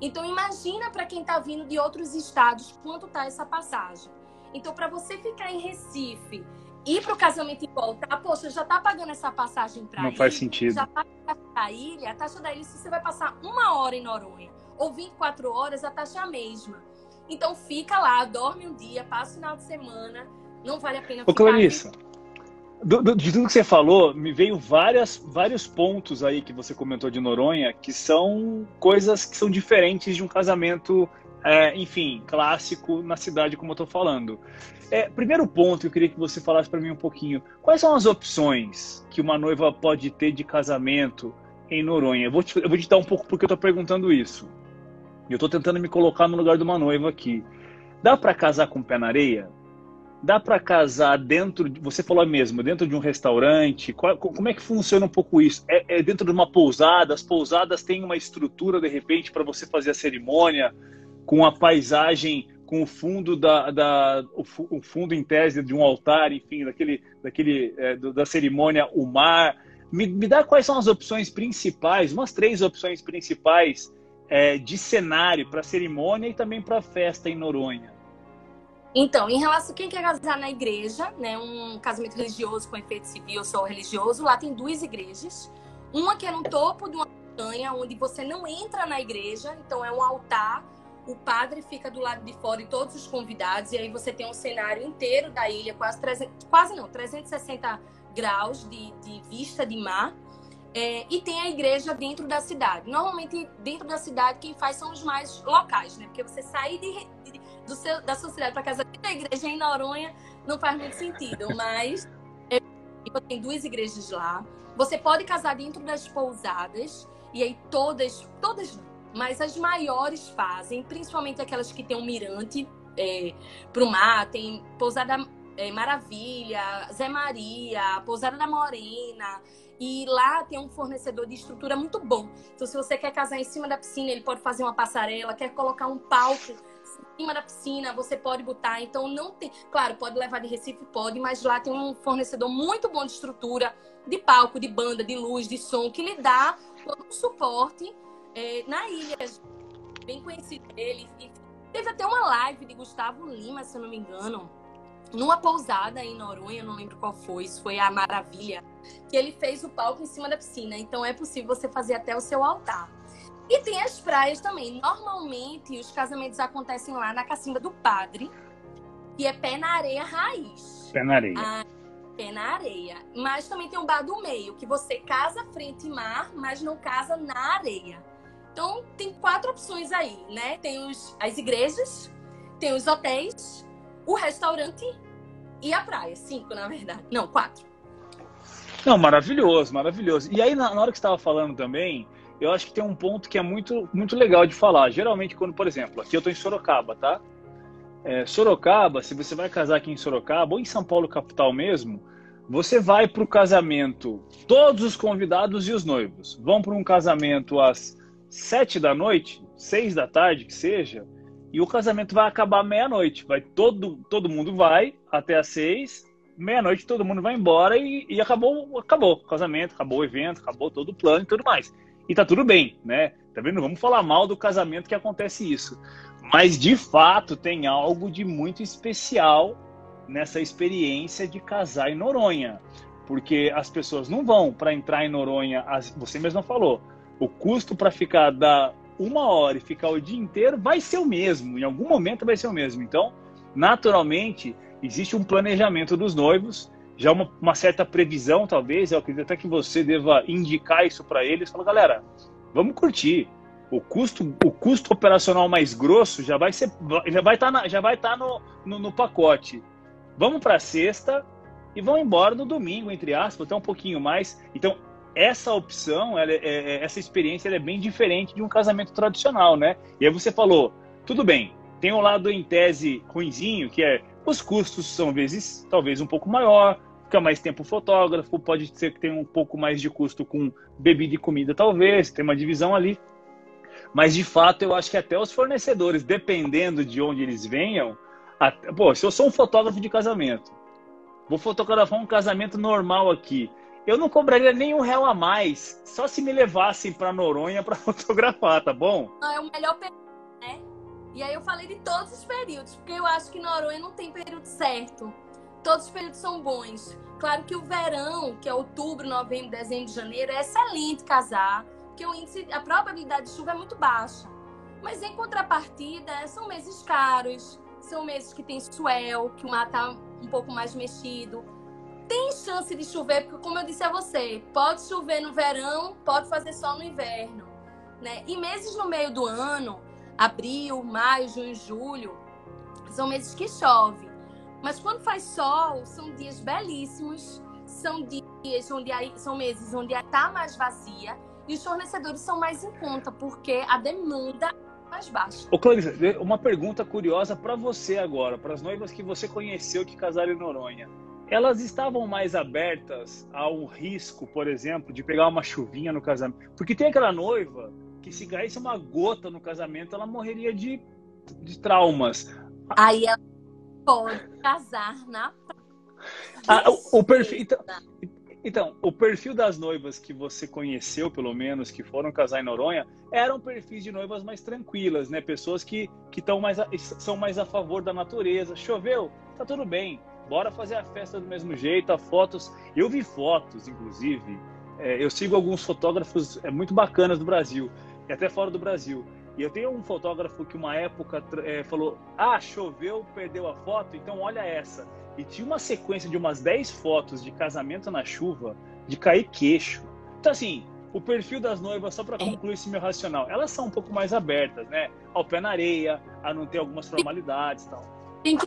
[0.00, 4.10] Então, imagina para quem está vindo de outros estados quanto tá essa passagem.
[4.52, 6.44] Então, para você ficar em Recife
[6.86, 10.34] ir para o casamento e voltar, poxa, já tá pagando essa passagem para Não faz
[10.34, 10.74] sentido.
[10.74, 11.08] Já paga
[11.54, 14.92] a ilha, a taxa da ilha, se você vai passar uma hora em Noronha ou
[14.92, 16.82] 24 horas, a taxa é a mesma.
[17.28, 20.26] Então fica lá, dorme um dia, passa o final de semana,
[20.64, 21.90] não vale a pena Ô, Clarissa,
[22.82, 26.74] do, do, de tudo que você falou, me veio várias, vários pontos aí que você
[26.74, 31.08] comentou de Noronha, que são coisas que são diferentes de um casamento,
[31.42, 34.38] é, enfim, clássico na cidade, como eu estou falando.
[34.90, 37.42] É, primeiro ponto eu queria que você falasse para mim um pouquinho.
[37.62, 41.34] Quais são as opções que uma noiva pode ter de casamento
[41.70, 42.26] em Noronha?
[42.26, 44.48] Eu vou te, eu vou te dar um pouco porque eu estou perguntando isso.
[45.28, 47.42] Eu estou tentando me colocar no lugar de uma noiva aqui.
[48.02, 49.48] Dá para casar com pé na areia?
[50.22, 53.92] Dá para casar dentro, de, você falou mesmo, dentro de um restaurante?
[53.92, 55.64] Qual, como é que funciona um pouco isso?
[55.68, 57.12] É, é dentro de uma pousada?
[57.12, 60.72] As pousadas têm uma estrutura, de repente, para você fazer a cerimônia
[61.24, 66.32] com a paisagem com o fundo da, da o, fundo em tese de um altar,
[66.32, 69.56] enfim, daquele, daquele é, da cerimônia, o mar.
[69.90, 73.92] Me, me dá quais são as opções principais, umas três opções principais
[74.28, 77.94] é, de cenário para cerimônia e também para festa em Noronha.
[78.92, 83.04] Então, em relação a quem quer casar na igreja, né, um casamento religioso com efeito
[83.04, 85.52] civil ou só religioso, lá tem duas igrejas.
[85.92, 89.84] Uma que é no topo de uma montanha, onde você não entra na igreja, então
[89.84, 90.64] é um altar
[91.06, 94.28] o padre fica do lado de fora e todos os convidados, e aí você tem
[94.28, 97.80] um cenário inteiro da ilha, quase, 300, quase não, 360
[98.14, 100.14] graus de, de vista de mar.
[100.74, 102.90] É, e tem a igreja dentro da cidade.
[102.90, 106.04] Normalmente, dentro da cidade, quem faz são os mais locais, né?
[106.06, 109.56] Porque você sair de, de, do seu, da sua cidade para casa da igreja em
[109.56, 110.14] Noronha
[110.46, 112.06] não faz muito sentido, mas
[112.50, 112.60] é,
[113.26, 114.44] tem duas igrejas lá.
[114.76, 118.78] Você pode casar dentro das pousadas, e aí todas, todas
[119.16, 123.32] mas as maiores fazem, principalmente aquelas que têm um mirante é,
[123.72, 125.16] para o mar, tem Pousada
[125.56, 129.40] é, Maravilha, Zé Maria, Pousada da Morena,
[129.80, 132.28] e lá tem um fornecedor de estrutura muito bom.
[132.54, 135.48] Então, se você quer casar em cima da piscina, ele pode fazer uma passarela, quer
[135.54, 138.82] colocar um palco em cima da piscina, você pode botar.
[138.82, 139.50] Então, não tem.
[139.70, 143.74] Claro, pode levar de Recife, pode, mas lá tem um fornecedor muito bom de estrutura,
[144.06, 147.94] de palco, de banda, de luz, de som, que lhe dá todo o suporte
[148.36, 149.16] é, na ilha,
[150.04, 151.08] bem conhecido dele.
[151.18, 151.30] E
[151.72, 154.50] teve até uma live de Gustavo Lima, se eu não me engano,
[155.12, 158.62] numa pousada em Noronha, não lembro qual foi, isso foi a Maravilha,
[159.08, 160.76] que ele fez o palco em cima da piscina.
[160.76, 162.90] Então é possível você fazer até o seu altar.
[163.48, 164.80] E tem as praias também.
[164.82, 168.30] Normalmente os casamentos acontecem lá na cacimba do padre,
[169.16, 170.90] que é pé na areia raiz.
[170.92, 171.34] Pé na areia.
[171.38, 171.64] Ah,
[172.16, 172.96] pé na areia.
[173.14, 177.16] Mas também tem um bar do meio, que você casa frente mar, mas não casa
[177.16, 178.04] na areia.
[178.56, 180.56] Então, tem quatro opções aí, né?
[180.56, 182.10] Tem os, as igrejas,
[182.58, 183.66] tem os hotéis,
[184.06, 184.82] o restaurante
[185.60, 186.16] e a praia.
[186.16, 187.04] Cinco, na verdade.
[187.12, 187.66] Não, quatro.
[188.86, 190.30] Não, maravilhoso, maravilhoso.
[190.32, 192.08] E aí, na, na hora que você estava falando também,
[192.40, 194.88] eu acho que tem um ponto que é muito, muito legal de falar.
[194.88, 197.20] Geralmente, quando, por exemplo, aqui eu estou em Sorocaba, tá?
[198.04, 202.02] É, Sorocaba, se você vai casar aqui em Sorocaba ou em São Paulo, capital mesmo,
[202.48, 207.60] você vai para o casamento, todos os convidados e os noivos vão para um casamento
[207.60, 207.94] às
[208.36, 211.06] sete da noite, seis da tarde que seja,
[211.52, 213.24] e o casamento vai acabar meia-noite.
[213.24, 216.04] Vai todo, todo mundo vai até às seis,
[216.36, 220.70] meia-noite todo mundo vai embora e, e, acabou, acabou o casamento, acabou o evento, acabou
[220.70, 221.74] todo o plano e tudo mais.
[222.08, 223.14] E tá tudo bem, né?
[223.34, 225.80] Também não vamos falar mal do casamento que acontece isso.
[226.32, 229.56] Mas de fato tem algo de muito especial
[230.06, 232.60] nessa experiência de casar em Noronha,
[233.06, 235.64] porque as pessoas não vão para entrar em Noronha,
[235.96, 236.80] você mesmo falou,
[237.18, 241.04] o custo para ficar da uma hora e ficar o dia inteiro vai ser o
[241.04, 242.82] mesmo, em algum momento vai ser o mesmo.
[242.82, 243.12] Então,
[243.54, 249.36] naturalmente, existe um planejamento dos noivos, já uma, uma certa previsão, talvez, eu acredito até
[249.36, 252.04] que você deva indicar isso para eles, falar, galera,
[252.54, 253.28] vamos curtir.
[253.70, 256.70] O custo, o custo operacional mais grosso já vai ser,
[257.08, 259.62] já vai estar, tá já vai estar tá no, no, no pacote.
[260.16, 261.26] Vamos para sexta
[261.74, 264.40] e vão embora no domingo, entre aspas, até um pouquinho mais.
[264.54, 264.78] Então,
[265.16, 269.56] essa opção, ela, é, é, é essa experiência é bem diferente de um casamento tradicional,
[269.56, 269.76] né?
[269.98, 270.74] E aí você falou,
[271.06, 276.00] tudo bem, tem um lado em tese ruinzinho, que é os custos são vezes talvez
[276.00, 279.88] um pouco maior, fica mais tempo fotógrafo, pode ser que tenha um pouco mais de
[279.88, 282.98] custo com bebida e comida, talvez, tem uma divisão ali.
[283.94, 287.96] Mas de fato, eu acho que até os fornecedores, dependendo de onde eles venham,
[288.38, 290.52] até, pô, se eu sou um fotógrafo de casamento,
[291.28, 293.50] vou fotografar um casamento normal aqui,
[293.86, 298.62] eu não cobraria nenhum real a mais, só se me levassem para Noronha para fotografar,
[298.64, 299.08] tá bom?
[299.20, 300.00] Não, é o melhor período,
[300.40, 300.60] né?
[301.14, 304.10] E aí eu falei de todos os períodos, porque eu acho que Noronha não tem
[304.10, 305.12] período certo.
[305.62, 306.98] Todos os períodos são bons.
[307.18, 312.14] Claro que o verão, que é outubro, novembro, dezembro, janeiro, é excelente casar, porque o
[312.14, 314.28] índice, a probabilidade de chuva é muito baixa.
[314.82, 319.96] Mas em contrapartida, são meses caros, são meses que tem swell, que o mar tá
[320.20, 321.55] um pouco mais mexido
[322.08, 326.28] tem chance de chover, porque como eu disse a você, pode chover no verão, pode
[326.28, 327.46] fazer sol no inverno,
[328.00, 328.22] né?
[328.26, 329.80] E meses no meio do ano,
[330.16, 332.16] abril, maio, junho, julho,
[332.90, 334.08] são meses que chove.
[334.62, 340.30] Mas quando faz sol, são dias belíssimos, são dias onde aí, são meses onde está
[340.30, 341.16] mais vazia
[341.48, 345.46] e os fornecedores são mais em conta, porque a demanda é mais baixa.
[345.50, 349.96] Ô Clarice, uma pergunta curiosa para você agora, para as noivas que você conheceu que
[349.96, 350.88] casaram em Noronha
[351.28, 356.50] elas estavam mais abertas ao risco, por exemplo, de pegar uma chuvinha no casamento.
[356.56, 360.80] Porque tem aquela noiva que se caísse uma gota no casamento, ela morreria de,
[361.42, 362.32] de traumas.
[362.76, 363.18] Aí ela
[363.84, 365.32] pode casar na
[366.46, 367.58] ah, o, o perfil então,
[368.44, 372.86] então, o perfil das noivas que você conheceu, pelo menos, que foram casar em Noronha,
[373.12, 375.20] eram perfis de noivas mais tranquilas, né?
[375.20, 378.54] Pessoas que, que tão mais a, são mais a favor da natureza.
[378.54, 382.52] Choveu, tá tudo bem bora fazer a festa do mesmo jeito, a fotos.
[382.74, 384.38] Eu vi fotos, inclusive.
[384.78, 387.70] É, eu sigo alguns fotógrafos é, muito bacanas do Brasil,
[388.08, 389.04] e até fora do Brasil.
[389.38, 393.96] E eu tenho um fotógrafo que uma época é, falou: Ah, choveu, perdeu a foto,
[393.96, 394.86] então olha essa.
[395.16, 399.82] E tinha uma sequência de umas 10 fotos de casamento na chuva, de cair queixo.
[400.20, 403.70] Então, assim, o perfil das noivas, só para concluir esse meu racional, elas são um
[403.70, 404.90] pouco mais abertas, né?
[405.14, 407.82] Ao pé na areia, a não ter algumas formalidades e tal.
[408.22, 408.46] Tem que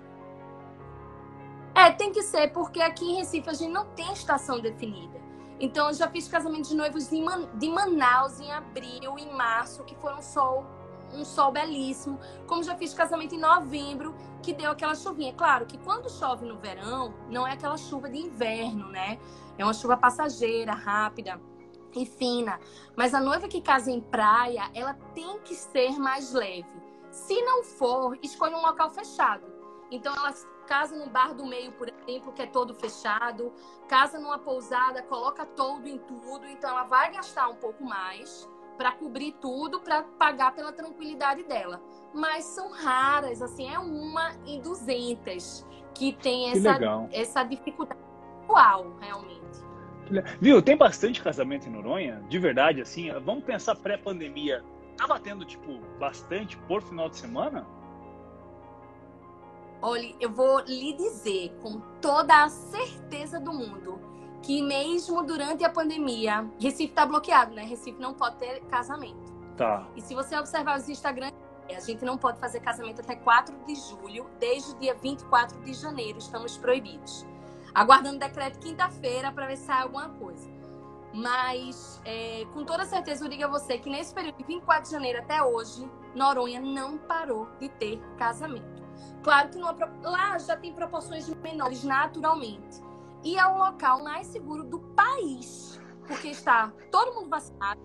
[1.76, 5.20] é, tem que ser, porque aqui em Recife a gente não tem estação definida.
[5.60, 9.84] Então, eu já fiz casamento de noivos de, Man de Manaus em abril, em março,
[9.84, 10.66] que foi um sol,
[11.14, 12.18] um sol belíssimo.
[12.48, 15.34] Como já fiz casamento em novembro, que deu aquela chuvinha.
[15.34, 19.20] Claro que quando chove no verão, não é aquela chuva de inverno, né?
[19.58, 21.42] É uma chuva passageira, rápida
[21.94, 22.58] e fina.
[22.96, 26.70] Mas a noiva que casa em praia, ela tem que ser mais leve.
[27.12, 29.44] Se não for, escolha um local fechado.
[29.92, 30.34] Então, ela
[30.70, 33.52] casa num bar do meio, por exemplo, que é todo fechado,
[33.88, 38.92] casa numa pousada, coloca todo em tudo, então ela vai gastar um pouco mais para
[38.92, 41.82] cobrir tudo, para pagar pela tranquilidade dela.
[42.14, 48.00] Mas são raras, assim, é uma em duzentas que tem essa, que essa dificuldade
[48.44, 49.40] atual, realmente.
[50.40, 54.64] Viu, tem bastante casamento em Noronha, de verdade, assim, vamos pensar pré-pandemia,
[54.96, 57.66] tava tendo, tipo, bastante por final de semana?
[59.82, 64.00] Olha, eu vou lhe dizer com toda a certeza do mundo
[64.42, 67.64] que mesmo durante a pandemia, Recife está bloqueado, né?
[67.64, 69.34] Recife não pode ter casamento.
[69.56, 69.88] Tá.
[69.96, 71.32] E se você observar os Instagram,
[71.70, 75.74] a gente não pode fazer casamento até 4 de julho, desde o dia 24 de
[75.74, 77.26] janeiro estamos proibidos.
[77.74, 80.50] Aguardando o decreto quinta-feira para ver se sai alguma coisa.
[81.14, 84.92] Mas, é, com toda certeza, eu digo a você que nesse período de 24 de
[84.92, 88.79] janeiro até hoje, Noronha não parou de ter casamento.
[89.24, 92.82] Claro que numa, lá já tem proporções menores naturalmente.
[93.24, 97.82] E é o local mais seguro do país, porque está todo mundo vacinado.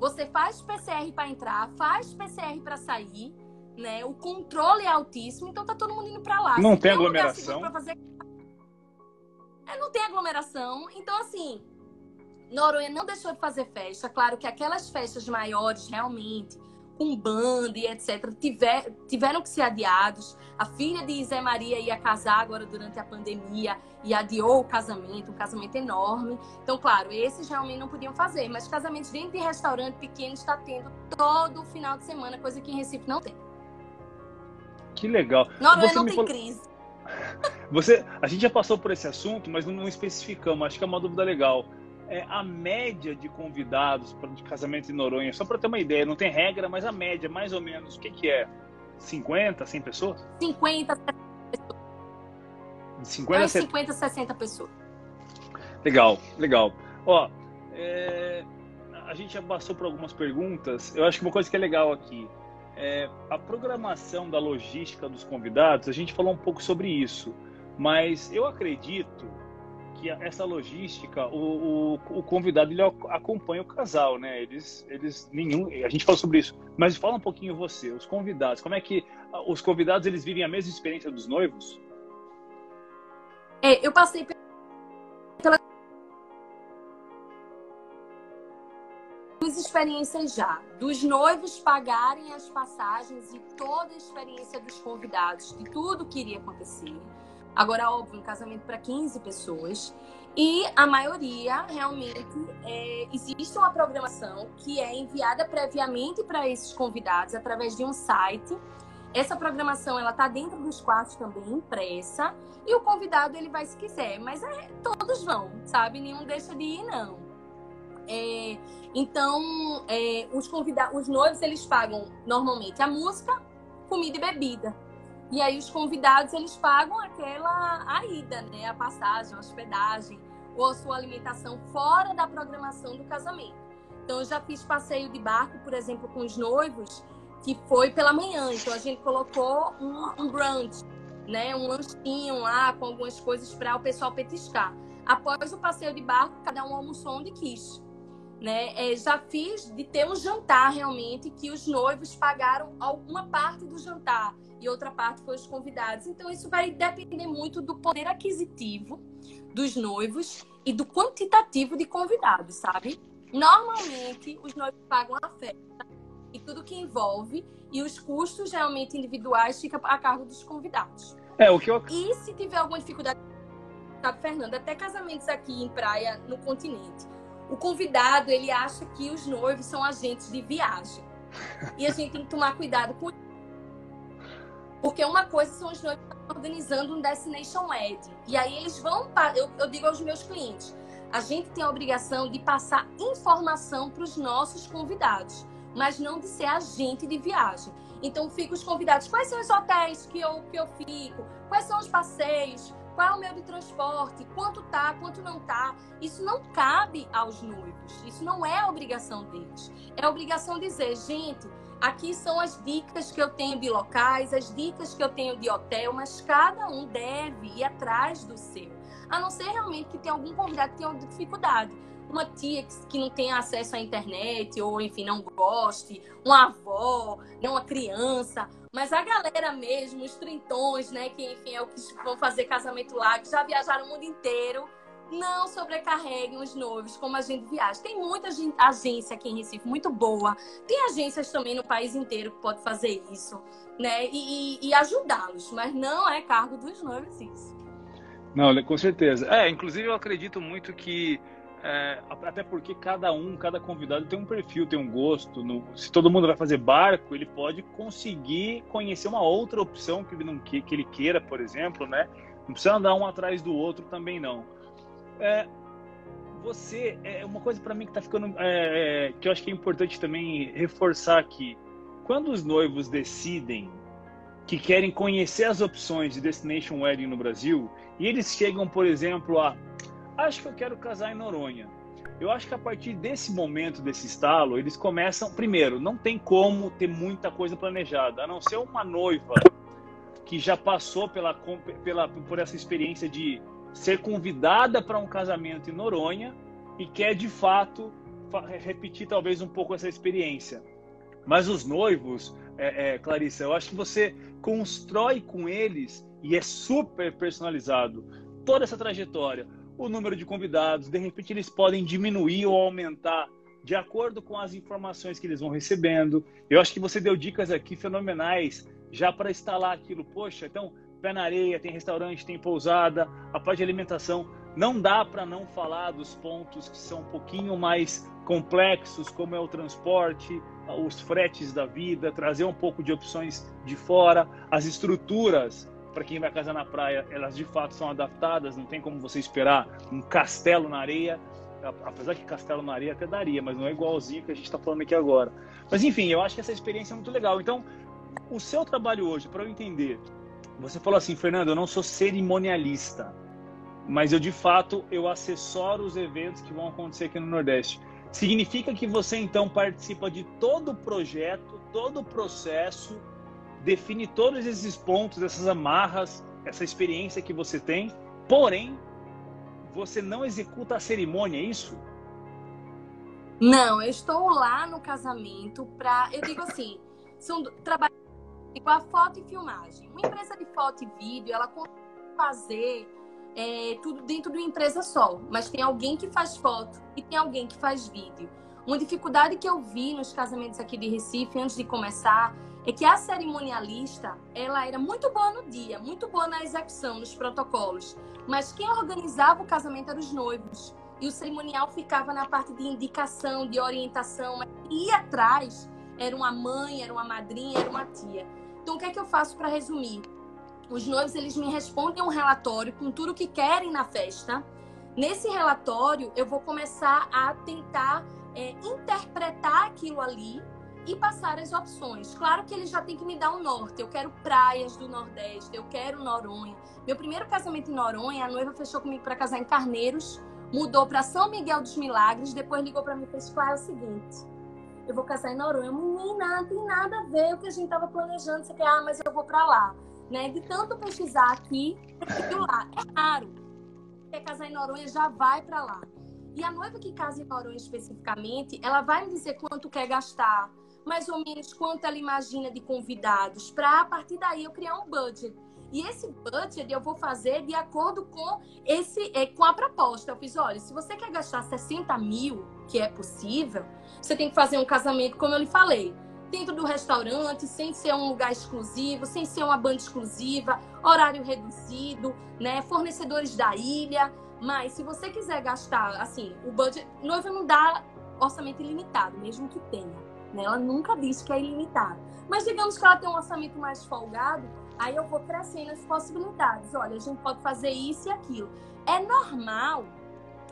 [0.00, 3.34] Você faz PCR para entrar, faz PCR para sair,
[3.76, 4.04] né?
[4.04, 6.58] O controle é altíssimo, então tá todo mundo indo para lá.
[6.58, 7.72] Não tem, tem aglomeração.
[7.72, 7.98] fazer...
[9.66, 10.88] é, não tem aglomeração.
[10.94, 11.62] Então, assim,
[12.50, 14.08] Noronha não deixou de fazer festa.
[14.08, 16.58] Claro que aquelas festas maiores, realmente,
[16.96, 20.36] com banda e etc., tiver, tiveram que ser adiados.
[20.58, 25.30] A filha de Zé Maria ia casar agora durante a pandemia e adiou o casamento,
[25.30, 26.38] um casamento enorme.
[26.62, 30.90] Então, claro, esses realmente não podiam fazer, mas casamentos dentro de restaurante pequeno está tendo
[31.16, 33.34] todo o final de semana, coisa que em Recife não tem.
[34.94, 35.46] Que legal.
[35.60, 36.24] Noronha não tem falou...
[36.24, 36.62] crise.
[37.70, 40.66] Você, a gente já passou por esse assunto, mas não especificamos.
[40.66, 41.66] Acho que é uma dúvida legal
[42.08, 46.16] é, a média de convidados de casamento em Noronha, só para ter uma ideia, não
[46.16, 48.48] tem regra, mas a média, mais ou menos, o que, que é?
[48.98, 50.26] 50, 100 pessoas?
[50.40, 51.12] 50, 60
[51.50, 51.76] pessoas.
[53.02, 54.70] 50, é 50 60 pessoas.
[55.84, 56.72] Legal, legal.
[57.04, 57.28] Ó,
[57.72, 58.44] é,
[59.06, 60.94] a gente já passou por algumas perguntas.
[60.96, 62.26] Eu acho que uma coisa que é legal aqui
[62.76, 65.88] é a programação da logística dos convidados.
[65.88, 67.34] A gente falou um pouco sobre isso,
[67.78, 69.26] mas eu acredito
[70.00, 74.42] que essa logística, o, o, o, convidado ele acompanha o casal, né?
[74.42, 76.54] Eles, eles nenhum, a gente fala sobre isso.
[76.76, 79.04] Mas fala um pouquinho você, os convidados, como é que
[79.46, 81.80] os convidados eles vivem a mesma experiência dos noivos?
[83.62, 84.26] É, eu passei
[85.42, 85.58] pela
[89.40, 95.64] duas experiências já, dos noivos pagarem as passagens e toda a experiência dos convidados, de
[95.70, 96.94] tudo que iria acontecer
[97.56, 99.94] Agora, óbvio, um casamento para 15 pessoas.
[100.36, 107.34] E a maioria, realmente, é, existe uma programação que é enviada previamente para esses convidados
[107.34, 108.54] através de um site.
[109.14, 112.34] Essa programação ela está dentro dos quartos também impressa
[112.66, 115.98] e o convidado ele vai se quiser, mas é, todos vão, sabe?
[115.98, 117.16] Nenhum deixa de ir não.
[118.06, 118.58] É,
[118.94, 123.40] então, é, os convidados, os noivos eles pagam normalmente a música,
[123.88, 124.76] comida e bebida.
[125.30, 130.20] E aí os convidados eles pagam aquela a ida, né, a passagem, a hospedagem
[130.56, 133.56] ou a sua alimentação fora da programação do casamento.
[134.04, 137.04] Então eu já fiz passeio de barco, por exemplo, com os noivos,
[137.42, 138.52] que foi pela manhã.
[138.52, 140.84] Então a gente colocou um, um brunch,
[141.26, 144.72] né, um lanchinho lá com algumas coisas para o pessoal petiscar.
[145.04, 147.82] Após o passeio de barco, cada um almoçou onde quis.
[148.40, 148.92] Né?
[148.92, 153.78] É, já fiz de ter um jantar realmente que os noivos pagaram alguma parte do
[153.78, 156.06] jantar e outra parte foi os convidados.
[156.06, 159.00] Então, isso vai depender muito do poder aquisitivo
[159.54, 163.00] dos noivos e do quantitativo de convidados, sabe?
[163.32, 165.86] Normalmente, os noivos pagam a festa
[166.32, 171.16] e tudo que envolve, e os custos realmente individuais ficam a cargo dos convidados.
[171.38, 171.82] É, o que eu...
[171.88, 173.18] E se tiver alguma dificuldade,
[174.02, 177.06] sabe, Fernando, até casamentos aqui em praia, no continente,
[177.50, 181.04] o convidado, ele acha que os noivos são agentes de viagem.
[181.78, 183.10] E a gente tem que tomar cuidado com
[184.80, 188.10] porque uma coisa são os noivos organizando um Destination Wedding.
[188.26, 189.08] E aí eles vão.
[189.34, 190.76] Eu, eu digo aos meus clientes:
[191.12, 196.26] a gente tem a obrigação de passar informação para os nossos convidados, mas não de
[196.26, 197.72] ser agente de viagem.
[198.02, 201.24] Então, fico os convidados: quais são os hotéis que eu, que eu fico?
[201.48, 202.74] Quais são os passeios?
[202.94, 204.24] Qual é o meio de transporte?
[204.34, 205.74] Quanto tá, quanto não tá?
[206.00, 208.02] Isso não cabe aos noivos.
[208.06, 209.70] Isso não é obrigação deles.
[209.96, 211.46] É obrigação dizer, gente,
[211.80, 215.50] Aqui são as dicas que eu tenho de locais, as dicas que eu tenho de
[215.50, 218.70] hotel, mas cada um deve ir atrás do seu.
[219.10, 221.72] A não ser realmente que tenha algum convidado que tenha dificuldade.
[222.08, 227.48] Uma tia que não tenha acesso à internet, ou enfim, não goste, uma avó, né,
[227.48, 228.48] uma criança.
[228.72, 232.94] Mas a galera mesmo, os trintões, né, que enfim é o que vão fazer casamento
[232.94, 234.68] lá, que já viajaram o mundo inteiro,
[235.10, 237.80] não sobrecarreguem os noivos como a gente viaja.
[237.80, 240.36] Tem muita agência aqui em Recife muito boa.
[240.66, 243.40] Tem agências também no país inteiro que pode fazer isso,
[243.78, 244.06] né?
[244.06, 247.56] E, e, e ajudá-los, mas não é cargo dos noivos isso.
[248.34, 249.26] Não, com certeza.
[249.34, 251.18] É, inclusive eu acredito muito que
[251.62, 255.42] é, até porque cada um, cada convidado tem um perfil, tem um gosto.
[255.42, 260.14] No, se todo mundo vai fazer barco, ele pode conseguir conhecer uma outra opção que
[260.14, 262.08] ele, não, que, que ele queira, por exemplo, né?
[262.46, 264.44] Não precisa andar um atrás do outro também não.
[265.20, 265.46] É,
[266.42, 269.50] você, é uma coisa para mim que tá ficando, é, é, que eu acho que
[269.50, 271.56] é importante também reforçar aqui.
[272.04, 273.70] Quando os noivos decidem
[274.46, 277.68] que querem conhecer as opções de Destination Wedding no Brasil,
[277.98, 279.56] e eles chegam, por exemplo, a
[280.16, 281.68] acho que eu quero casar em Noronha.
[282.20, 285.30] Eu acho que a partir desse momento, desse estalo, eles começam.
[285.34, 289.34] Primeiro, não tem como ter muita coisa planejada, a não ser uma noiva
[290.24, 291.34] que já passou pela,
[291.84, 293.40] pela, por essa experiência de
[293.76, 296.34] ser convidada para um casamento em Noronha
[296.78, 297.92] e quer de fato
[298.58, 300.62] repetir talvez um pouco essa experiência.
[301.26, 306.42] Mas os noivos, é, é, Clarissa, eu acho que você constrói com eles e é
[306.42, 308.04] super personalizado
[308.44, 309.46] toda essa trajetória,
[309.76, 313.28] o número de convidados, de repente eles podem diminuir ou aumentar
[313.62, 316.24] de acordo com as informações que eles vão recebendo.
[316.48, 320.04] Eu acho que você deu dicas aqui fenomenais já para instalar aquilo.
[320.04, 324.26] Poxa, então, pé na areia, tem restaurante, tem pousada, a parte de alimentação.
[324.56, 329.40] Não dá para não falar dos pontos que são um pouquinho mais complexos, como é
[329.40, 330.42] o transporte,
[330.84, 336.18] os fretes da vida, trazer um pouco de opções de fora, as estruturas para quem
[336.18, 340.02] vai casar na praia, elas de fato são adaptadas, não tem como você esperar um
[340.02, 341.18] castelo na areia
[341.84, 344.58] apesar que Castelo na Areia até daria, mas não é igualzinho que a gente está
[344.58, 345.32] falando aqui agora.
[345.70, 347.40] Mas enfim, eu acho que essa experiência é muito legal.
[347.40, 347.64] Então,
[348.30, 349.98] o seu trabalho hoje, para eu entender,
[350.58, 353.14] você falou assim, Fernando, eu não sou cerimonialista,
[353.86, 357.80] mas eu de fato eu assessoro os eventos que vão acontecer aqui no Nordeste.
[358.10, 362.98] Significa que você então participa de todo o projeto, todo o processo,
[363.62, 367.92] define todos esses pontos, essas amarras, essa experiência que você tem,
[368.28, 368.78] porém
[369.74, 371.78] você não executa a cerimônia, é isso?
[373.38, 376.80] Não, eu estou lá no casamento para, eu digo assim,
[377.18, 378.05] são trabalhos
[378.60, 379.88] com a foto e filmagem.
[379.90, 381.74] Uma empresa de foto e vídeo, ela consegue
[382.16, 382.88] fazer
[383.36, 387.18] é, tudo dentro de uma empresa só, mas tem alguém que faz foto e tem
[387.18, 388.28] alguém que faz vídeo.
[388.66, 392.34] Uma dificuldade que eu vi nos casamentos aqui de Recife antes de começar
[392.66, 397.14] é que a cerimonialista, ela era muito boa no dia, muito boa na execução, nos
[397.14, 397.96] protocolos,
[398.26, 400.74] mas quem organizava o casamento eram os noivos.
[401.00, 406.32] E o cerimonial ficava na parte de indicação, de orientação, mas ia atrás era uma
[406.32, 408.26] mãe, era uma madrinha, era uma tia.
[408.66, 410.02] Então o que é que eu faço para resumir?
[410.68, 414.44] Os noivos eles me respondem um relatório com tudo o que querem na festa.
[414.96, 418.04] Nesse relatório eu vou começar a tentar
[418.34, 420.42] é, interpretar aquilo ali
[420.84, 422.12] e passar as opções.
[422.16, 423.80] Claro que ele já tem que me dar um norte.
[423.80, 426.56] Eu quero praias do Nordeste, eu quero Noronha.
[426.84, 430.20] Meu primeiro casamento em Noronha, a noiva fechou comigo para casar em Carneiros,
[430.52, 433.58] mudou para São Miguel dos Milagres, depois ligou para mim e fez: Claro, é o
[433.58, 434.26] seguinte,
[434.88, 435.72] eu vou casar em Noronha.
[435.72, 438.44] Menina, não tem nada a ver o que a gente estava planejando.
[438.44, 439.74] Você quer, ah, mas eu vou para lá.
[440.10, 440.28] Né?
[440.28, 441.76] De tanto pesquisar aqui,
[442.38, 442.68] lá.
[442.76, 443.34] É raro.
[444.10, 445.80] Quer casar em Noronha, já vai para lá.
[446.34, 450.50] E a noiva que casa em Noronha especificamente, ela vai me dizer quanto quer gastar,
[450.84, 454.88] mais ou menos quanto ela imagina de convidados, para a partir daí eu criar um
[454.88, 455.34] budget.
[455.72, 460.10] E esse budget eu vou fazer de acordo com esse é, com a proposta.
[460.10, 463.64] Eu fiz, olha, se você quer gastar 60 mil, que é possível,
[464.00, 465.94] você tem que fazer um casamento, como eu lhe falei,
[466.30, 472.14] dentro do restaurante, sem ser um lugar exclusivo, sem ser uma banda exclusiva, horário reduzido,
[472.40, 472.62] né?
[472.62, 474.12] Fornecedores da ilha.
[474.40, 477.82] Mas se você quiser gastar, assim, o budget, noiva não dá
[478.20, 479.96] orçamento ilimitado, mesmo que tenha.
[480.32, 480.44] Né?
[480.44, 481.98] Ela nunca diz que é ilimitado.
[482.28, 484.46] Mas digamos que ela tem um orçamento mais folgado,
[484.78, 486.74] aí eu vou crescendo as possibilidades.
[486.74, 488.48] Olha, a gente pode fazer isso e aquilo.
[488.86, 489.84] É normal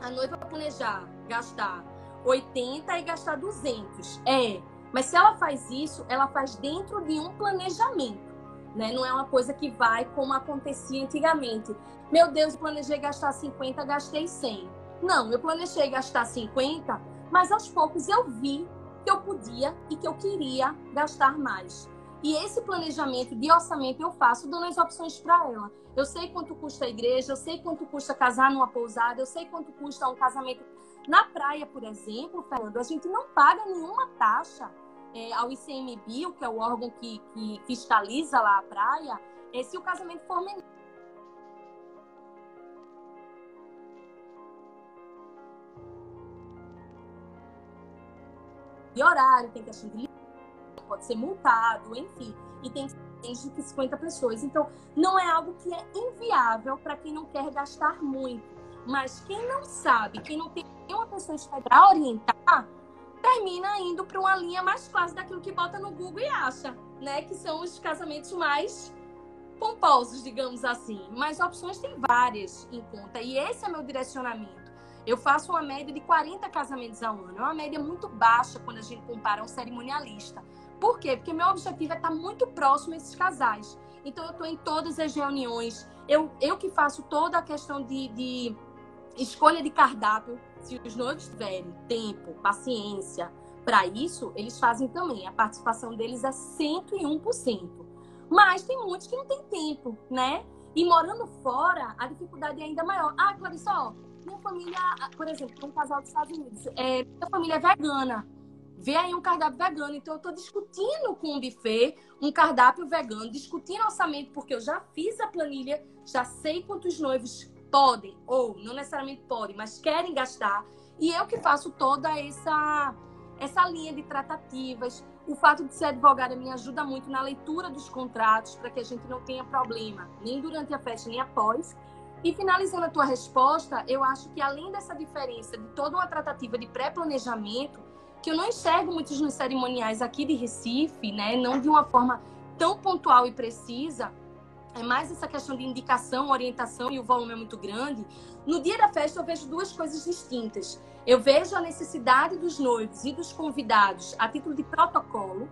[0.01, 1.83] a noiva planejar gastar
[2.25, 4.21] 80 e gastar 200.
[4.25, 4.61] É,
[4.91, 8.33] mas se ela faz isso, ela faz dentro de um planejamento.
[8.75, 8.91] Né?
[8.91, 11.75] Não é uma coisa que vai como acontecia antigamente.
[12.11, 14.69] Meu Deus, planejei gastar 50, gastei 100.
[15.01, 17.01] Não, eu planejei gastar 50,
[17.31, 18.67] mas aos poucos eu vi
[19.03, 21.89] que eu podia e que eu queria gastar mais.
[22.23, 25.71] E esse planejamento de orçamento eu faço dando as opções para ela.
[25.95, 29.45] Eu sei quanto custa a igreja, eu sei quanto custa casar numa pousada, eu sei
[29.45, 30.63] quanto custa um casamento
[31.07, 32.77] na praia, por exemplo, Fernando.
[32.77, 34.69] A gente não paga nenhuma taxa
[35.13, 39.21] é, ao ICMBio, que é o órgão que, que fiscaliza lá a praia,
[39.53, 40.75] é, se o casamento for menor.
[48.95, 50.04] de horário, tem questão de
[50.95, 52.33] pode ser multado, enfim,
[52.63, 54.43] e tem de que 50 pessoas.
[54.43, 58.43] Então, não é algo que é inviável para quem não quer gastar muito.
[58.85, 62.67] Mas quem não sabe, quem não tem uma pessoa para orientar,
[63.21, 67.23] termina indo para uma linha mais clássica daquilo que bota no Google e acha, né?
[67.23, 68.93] Que são os casamentos mais
[69.59, 71.01] pomposos, digamos assim.
[71.11, 73.19] Mas opções tem várias em conta.
[73.19, 74.65] E esse é meu direcionamento.
[75.05, 77.37] Eu faço uma média de 40 casamentos ao ano.
[77.37, 80.43] É uma média muito baixa quando a gente compara um cerimonialista.
[80.79, 81.17] Por quê?
[81.17, 83.77] Porque meu objetivo é estar muito próximo a esses casais.
[84.03, 85.87] Então, eu estou em todas as reuniões.
[86.07, 88.55] Eu, eu que faço toda a questão de, de
[89.17, 90.39] escolha de cardápio.
[90.61, 93.31] Se os noivos tiverem tempo, paciência
[93.63, 95.27] para isso, eles fazem também.
[95.27, 97.69] A participação deles é 101%.
[98.29, 100.45] Mas tem muitos que não têm tempo, né?
[100.75, 103.13] E morando fora, a dificuldade é ainda maior.
[103.17, 103.93] Ah, Clarice, ó,
[104.25, 104.77] minha família,
[105.15, 108.27] por exemplo, um casal dos Estados Unidos, é, minha família é vegana.
[108.77, 109.95] Vê aí um cardápio vegano.
[109.95, 114.81] Então, eu estou discutindo com o buffet um cardápio vegano, discutindo orçamento, porque eu já
[114.93, 120.65] fiz a planilha, já sei quantos noivos podem, ou não necessariamente podem, mas querem gastar.
[120.99, 122.95] E eu que faço toda essa
[123.37, 127.89] essa linha de tratativas, o fato de ser advogada me ajuda muito na leitura dos
[127.89, 131.75] contratos para que a gente não tenha problema, nem durante a festa, nem após.
[132.23, 136.57] E finalizando a tua resposta, eu acho que além dessa diferença de toda uma tratativa
[136.57, 137.79] de pré-planejamento,
[138.25, 142.19] que eu não enxergo muitos nos cerimoniais aqui de Recife, né, não de uma forma
[142.57, 144.11] tão pontual e precisa,
[144.73, 148.03] é mais essa questão de indicação, orientação e o volume é muito grande.
[148.43, 150.81] No dia da festa, eu vejo duas coisas distintas.
[151.05, 155.47] Eu vejo a necessidade dos noivos e dos convidados, a título de protocolo,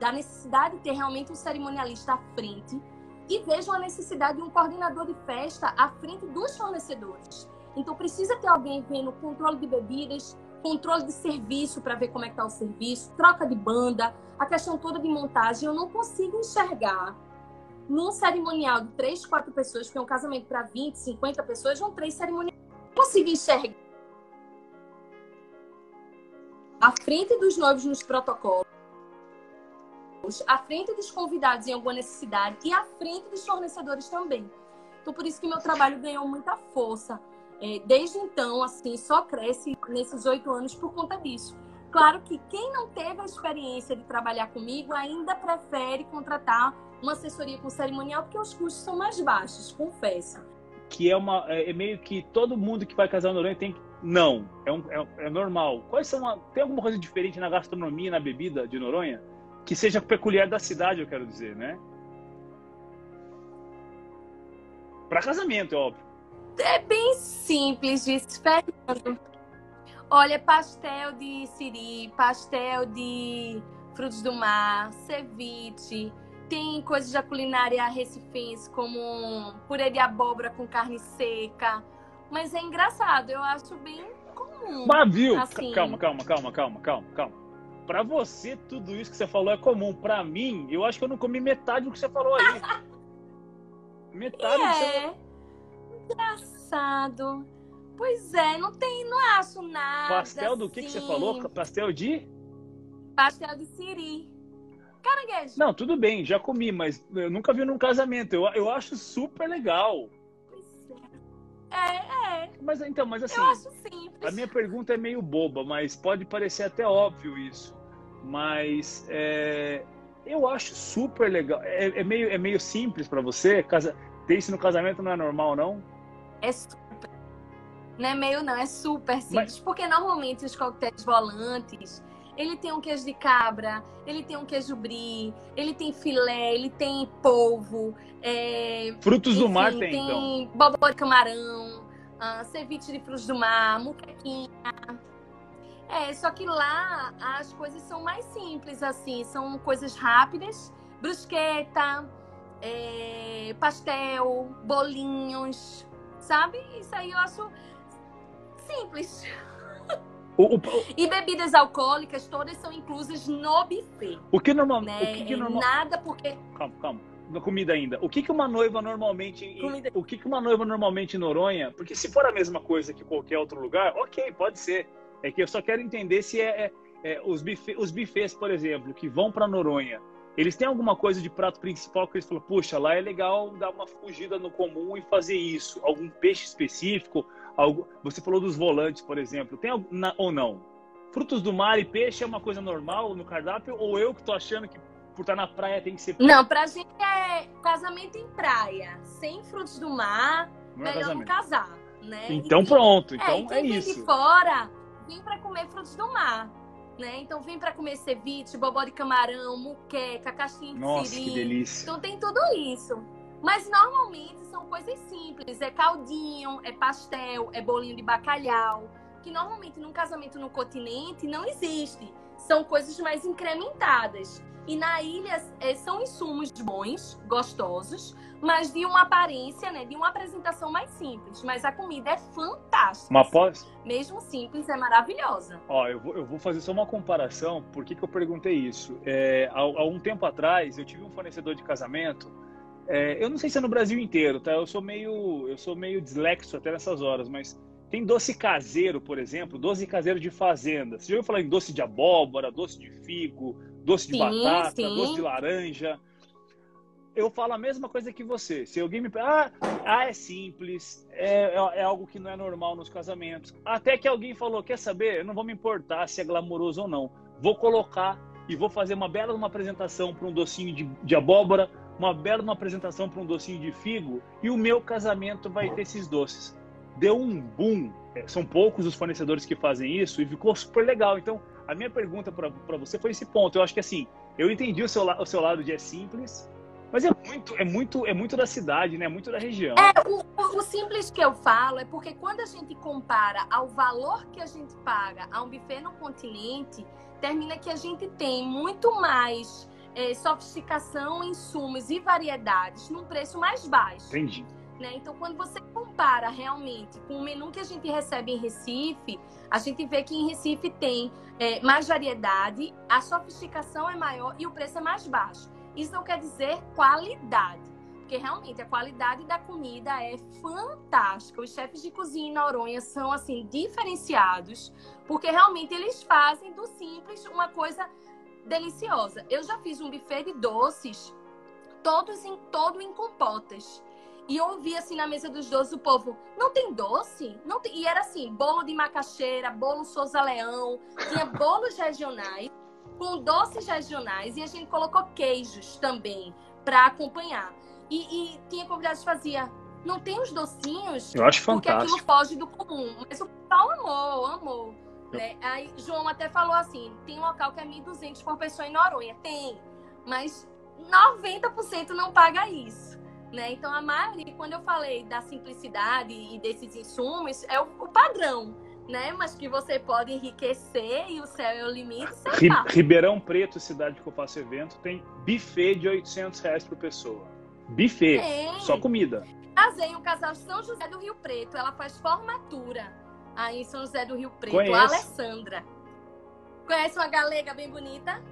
[0.00, 2.82] da necessidade de ter realmente um cerimonialista à frente,
[3.28, 7.48] e vejo a necessidade de um coordenador de festa à frente dos fornecedores.
[7.76, 12.28] Então, precisa ter alguém vendo controle de bebidas, controle de serviço para ver como é
[12.28, 15.66] que está o serviço, troca de banda, a questão toda de montagem.
[15.66, 17.16] Eu não consigo enxergar
[17.88, 21.92] num cerimonial de três, quatro pessoas, porque é um casamento para 20, 50 pessoas, vão
[21.92, 22.58] três cerimoniais.
[22.94, 23.74] Não consigo enxergar
[26.80, 28.66] à frente dos noivos nos protocolos,
[30.46, 34.50] à frente dos convidados em alguma necessidade e à frente dos fornecedores também.
[35.00, 37.20] Então, por isso que meu trabalho ganhou muita força.
[37.60, 41.56] É, desde então, assim, só cresce nesses oito anos por conta disso.
[41.90, 47.58] Claro que quem não teve a experiência de trabalhar comigo ainda prefere contratar uma assessoria
[47.58, 50.40] com cerimonial porque os custos são mais baixos, confesso.
[50.90, 53.72] Que é uma é, é meio que todo mundo que vai casar no Noronha tem
[53.72, 55.82] que não, é, um, é, é normal.
[55.90, 59.20] Quais são a, tem alguma coisa diferente na gastronomia, na bebida de Noronha
[59.64, 61.78] que seja peculiar da cidade, eu quero dizer, né?
[65.10, 66.07] Para casamento, é óbvio.
[66.58, 69.18] É bem simples disso, Fernando.
[70.10, 73.62] Olha, pastel de siri, pastel de
[73.94, 76.12] frutos do mar, ceviche,
[76.48, 81.84] tem coisas da culinária recifense, como purê de abóbora com carne seca.
[82.30, 84.04] Mas é engraçado, eu acho bem
[84.34, 84.86] comum.
[84.86, 85.38] Mas viu?
[85.38, 85.72] Assim.
[85.72, 87.36] Calma, calma, calma, calma, calma, calma.
[87.86, 89.94] Pra você, tudo isso que você falou é comum.
[89.94, 92.60] Pra mim, eu acho que eu não comi metade do que você falou aí.
[94.12, 94.58] metade é.
[94.58, 95.27] do que você...
[96.10, 96.12] É.
[96.12, 97.46] Engraçado.
[97.96, 100.14] Pois é, não tem, não acho nada.
[100.14, 101.38] Pastel do que, que você falou?
[101.38, 101.48] assim.
[101.48, 102.28] Pastel de?
[103.16, 104.30] Pastel de siri.
[105.02, 105.54] Caranguejo.
[105.58, 108.34] Não, tudo bem, já comi, mas eu nunca vi num casamento.
[108.34, 110.08] Eu, eu acho super legal.
[111.70, 112.50] É, é.
[112.62, 113.40] Mas então, mas assim.
[113.40, 114.24] Eu acho simples.
[114.24, 117.76] A minha pergunta é meio boba, mas pode parecer até óbvio isso.
[118.22, 119.82] Mas é,
[120.24, 121.60] eu acho super legal.
[121.62, 123.62] É, é meio, é meio simples para você.
[123.62, 123.96] Casa,
[124.26, 125.82] ter isso no casamento não é normal, não?
[126.40, 127.10] É super.
[127.98, 129.54] Não é meio, não, é super simples.
[129.54, 129.58] Mas...
[129.60, 132.02] Porque normalmente os coquetéis volantes
[132.38, 136.70] ele tem um queijo de cabra, ele tem um queijo brie, ele tem filé, ele
[136.70, 137.94] tem polvo.
[138.22, 140.56] É, frutos enfim, do mar tem, tem então.
[140.56, 144.48] bobó de camarão, uh, ceviche de frutos do mar, muquequinha.
[145.88, 152.08] É, só que lá as coisas são mais simples, assim, são coisas rápidas, brusqueta,
[152.62, 155.84] é, pastel, bolinhos,
[156.28, 156.58] sabe?
[156.78, 157.50] Isso aí eu acho
[158.58, 159.24] simples.
[160.36, 160.62] O, o,
[160.96, 164.20] e bebidas alcoólicas todas são inclusas no buffet.
[164.30, 165.02] O que normal, né?
[165.02, 165.60] o que, que normal...
[165.60, 167.00] Nada porque calma, calma.
[167.30, 167.98] Na comida ainda.
[168.00, 169.90] O que que uma noiva normalmente comida.
[169.92, 171.72] o que que uma noiva normalmente em Noronha?
[171.72, 174.86] Porque se for a mesma coisa que qualquer outro lugar, OK, pode ser.
[175.22, 176.72] É que eu só quero entender se é,
[177.02, 180.00] é, é os, buffet, os buffets, por exemplo, que vão para Noronha.
[180.38, 183.70] Eles têm alguma coisa de prato principal que eles falam, puxa, lá é legal dar
[183.70, 185.80] uma fugida no comum e fazer isso.
[185.82, 187.26] Algum peixe específico,
[187.56, 189.58] Algo, você falou dos volantes, por exemplo.
[189.58, 190.60] Tem na, ou não?
[191.12, 193.74] Frutos do mar e peixe é uma coisa normal no cardápio?
[193.76, 194.78] Ou eu que tô achando que
[195.16, 196.14] por estar na praia tem que ser.
[196.20, 198.96] Não, pra gente é casamento em praia.
[199.02, 201.68] Sem frutos do mar, não é melhor não casar.
[202.00, 202.26] Né?
[202.30, 203.92] Então pronto, então é, é isso.
[203.92, 204.70] de fora,
[205.08, 206.48] vem para comer frutos do mar.
[206.98, 207.20] Né?
[207.20, 211.24] Então vem para comer ceviche, bobó de camarão, muqueca, caixinha de Nossa, siri.
[211.24, 211.84] que delícia.
[211.84, 213.00] Então tem tudo isso.
[213.40, 218.90] Mas normalmente são coisas simples, é caldinho, é pastel, é bolinho de bacalhau,
[219.22, 222.12] que normalmente num casamento no continente não existe.
[222.36, 224.42] São coisas mais incrementadas.
[224.68, 230.08] E na ilha é, são insumos bons, gostosos, mas de uma aparência, né, de uma
[230.08, 231.42] apresentação mais simples.
[231.42, 233.12] Mas a comida é fantástica.
[233.12, 233.60] Mas pode...
[233.84, 235.60] Mesmo simples, é maravilhosa.
[235.68, 237.64] Ó, eu vou, eu vou fazer só uma comparação.
[237.72, 239.00] Por que, que eu perguntei isso?
[239.04, 242.30] É, há, há um tempo atrás, eu tive um fornecedor de casamento
[242.88, 244.52] é, eu não sei se é no Brasil inteiro, tá?
[244.52, 247.60] Eu sou meio, eu sou meio dislexo até nessas horas, mas
[247.90, 250.98] tem doce caseiro, por exemplo, doce caseiro de fazenda.
[250.98, 254.76] Você já ouviu falar em doce de abóbora, doce de figo, doce de sim, batata,
[254.76, 254.94] sim.
[254.94, 256.00] doce de laranja?
[257.18, 258.64] eu falo a mesma coisa que você.
[258.64, 259.50] Se alguém me ah,
[259.84, 263.52] ah é simples, é, é, é, algo que não é normal nos casamentos.
[263.64, 265.18] Até que alguém falou, quer saber?
[265.18, 267.10] Eu não vou me importar se é glamouroso ou não.
[267.40, 268.16] Vou colocar
[268.48, 271.68] e vou fazer uma bela uma apresentação para um docinho de, de abóbora,
[271.98, 275.82] uma bela uma apresentação para um docinho de figo e o meu casamento vai ter
[275.82, 276.56] esses doces.
[276.98, 277.92] Deu um boom.
[278.14, 281.18] É, são poucos os fornecedores que fazem isso e ficou super legal.
[281.18, 283.58] Então, a minha pergunta para você foi esse ponto.
[283.58, 286.48] Eu acho que assim, eu entendi o seu, o seu lado de é simples,
[286.92, 289.04] mas é muito, é muito, é muito da cidade, né?
[289.04, 289.76] É muito da região.
[289.76, 290.22] É, o,
[290.58, 294.46] o, simples que eu falo é porque quando a gente compara ao valor que a
[294.46, 296.86] gente paga a um buffet no continente,
[297.20, 303.66] termina que a gente tem muito mais é, sofisticação, insumos e variedades num preço mais
[303.68, 304.06] baixo.
[304.08, 304.44] Entendi.
[304.78, 304.92] Né?
[304.94, 309.18] Então, quando você compara realmente com o menu que a gente recebe em Recife,
[309.50, 314.46] a gente vê que em Recife tem é, mais variedade, a sofisticação é maior e
[314.46, 315.50] o preço é mais baixo.
[315.74, 317.62] Isso não quer dizer qualidade,
[317.98, 321.42] porque realmente a qualidade da comida é fantástica.
[321.42, 324.72] Os chefes de cozinha em Noronha são assim diferenciados,
[325.06, 327.88] porque realmente eles fazem do simples uma coisa
[328.46, 329.26] deliciosa.
[329.28, 331.14] Eu já fiz um buffet de doces,
[331.82, 333.82] todos em todo em compotas.
[334.28, 337.40] E eu ouvi assim na mesa dos doces o povo, não tem doce?
[337.46, 337.74] Não tem...
[337.78, 342.50] E era assim, bolo de macaxeira, bolo Souza Leão, tinha bolos regionais
[342.98, 347.54] com doces regionais e a gente colocou queijos também para acompanhar.
[347.88, 349.50] E, e, tinha convidados que fazia,
[349.82, 351.14] não tem os docinhos?
[351.14, 351.94] Eu acho porque fantástico.
[351.94, 352.96] aquilo foge do comum.
[353.08, 354.74] Mas o pessoal amou, amou.
[355.10, 355.38] Né?
[355.40, 359.16] Aí João até falou assim, tem um local que é 1.200 por pessoa em Noronha.
[359.22, 359.58] Tem,
[360.04, 360.46] mas
[360.90, 362.98] 90% não paga isso.
[363.32, 363.52] Né?
[363.52, 368.54] Então, a maioria, quando eu falei da simplicidade e desses insumos, é o, o padrão
[368.88, 369.12] né?
[369.12, 372.10] Mas que você pode enriquecer e o céu é o limite.
[372.38, 377.22] Ri Ribeirão Preto, cidade que eu faço evento, tem buffet de 800 reais por pessoa.
[377.68, 378.60] Buffet, tem.
[378.60, 379.24] só comida.
[379.54, 382.90] Casei um casal de São José do Rio Preto, ela faz formatura
[383.36, 384.74] aí em São José do Rio Preto, Conheço.
[384.74, 385.64] a Alessandra.
[386.66, 388.22] Conhece uma galega bem bonita?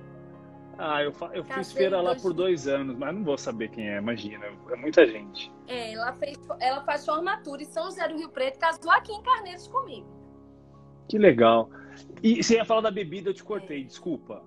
[0.79, 3.97] Ah, eu, eu fiz feira lá por dois anos, mas não vou saber quem é,
[3.97, 4.47] imagina.
[4.71, 5.51] É muita gente.
[5.67, 9.23] É, ela, fez, ela faz formatura em São José do Rio Preto, casou aqui em
[9.23, 10.07] Carneiros comigo.
[11.09, 11.71] Que legal.
[12.23, 14.43] E você ia falar da bebida, eu te cortei, desculpa.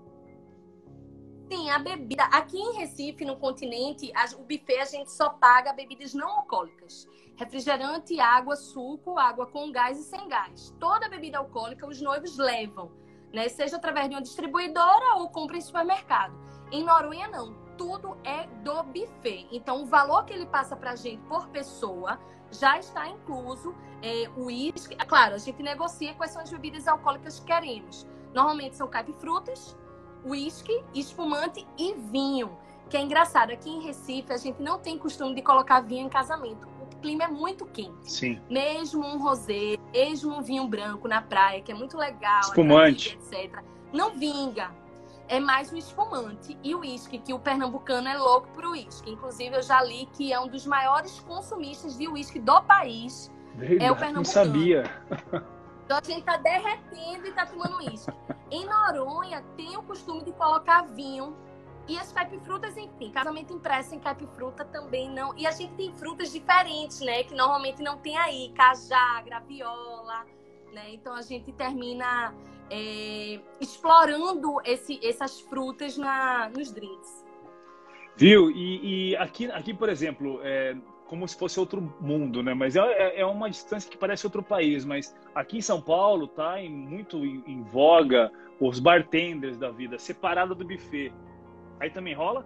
[1.52, 2.26] Sim, a bebida.
[2.26, 7.08] Aqui em Recife, no continente, o buffet a gente só paga bebidas não alcoólicas.
[7.36, 10.76] Refrigerante, água, suco, água com gás e sem gás.
[10.80, 12.92] Toda bebida alcoólica os noivos levam,
[13.34, 13.50] né?
[13.50, 16.34] Seja através de uma distribuidora ou compra em supermercado.
[16.72, 17.54] Em Noronha, não.
[17.78, 19.48] Tudo é do buffet.
[19.52, 22.20] Então, o valor que ele passa pra gente por pessoa
[22.52, 24.96] já está incluso é, o uísque.
[25.00, 28.08] É claro, a gente negocia quais são as bebidas alcoólicas que queremos.
[28.34, 29.78] Normalmente são caipifrutas,
[30.26, 32.58] uísque, espumante e vinho.
[32.90, 36.10] Que é engraçado, aqui em Recife a gente não tem costume de colocar vinho em
[36.10, 36.68] casamento.
[37.00, 38.12] O clima é muito quente.
[38.12, 38.41] Sim.
[38.50, 43.64] Mesmo um rosé, mesmo um vinho branco na praia, que é muito legal, espumante, etc.
[43.93, 44.70] Não vinga
[45.30, 49.12] é mais o espumante e o uísque, que o pernambucano é louco por uísque.
[49.12, 53.32] Inclusive, eu já li que é um dos maiores consumistas de uísque do país.
[53.56, 54.16] Verdade, é o pernambucano.
[54.16, 54.84] Não sabia.
[55.86, 58.12] Então a gente tá derretendo e tá tomando uísque.
[58.52, 61.36] Em Noronha, tem o costume de colocar vinho
[61.90, 65.36] e as caipifrutas, enfim, casamento impresso em caipifruta também não.
[65.36, 67.24] E a gente tem frutas diferentes, né?
[67.24, 68.52] Que normalmente não tem aí.
[68.56, 70.24] Cajá, graviola,
[70.72, 70.94] né?
[70.94, 72.36] Então a gente termina
[72.70, 77.26] é, explorando esse, essas frutas na, nos drinks.
[78.16, 78.52] Viu?
[78.52, 80.78] E, e aqui, aqui, por exemplo, é
[81.08, 82.54] como se fosse outro mundo, né?
[82.54, 84.86] Mas é, é, é uma distância que parece outro país.
[84.86, 89.98] Mas aqui em São Paulo tá em, muito em, em voga os bartenders da vida,
[89.98, 91.12] separado do buffet.
[91.80, 92.46] Aí também rola?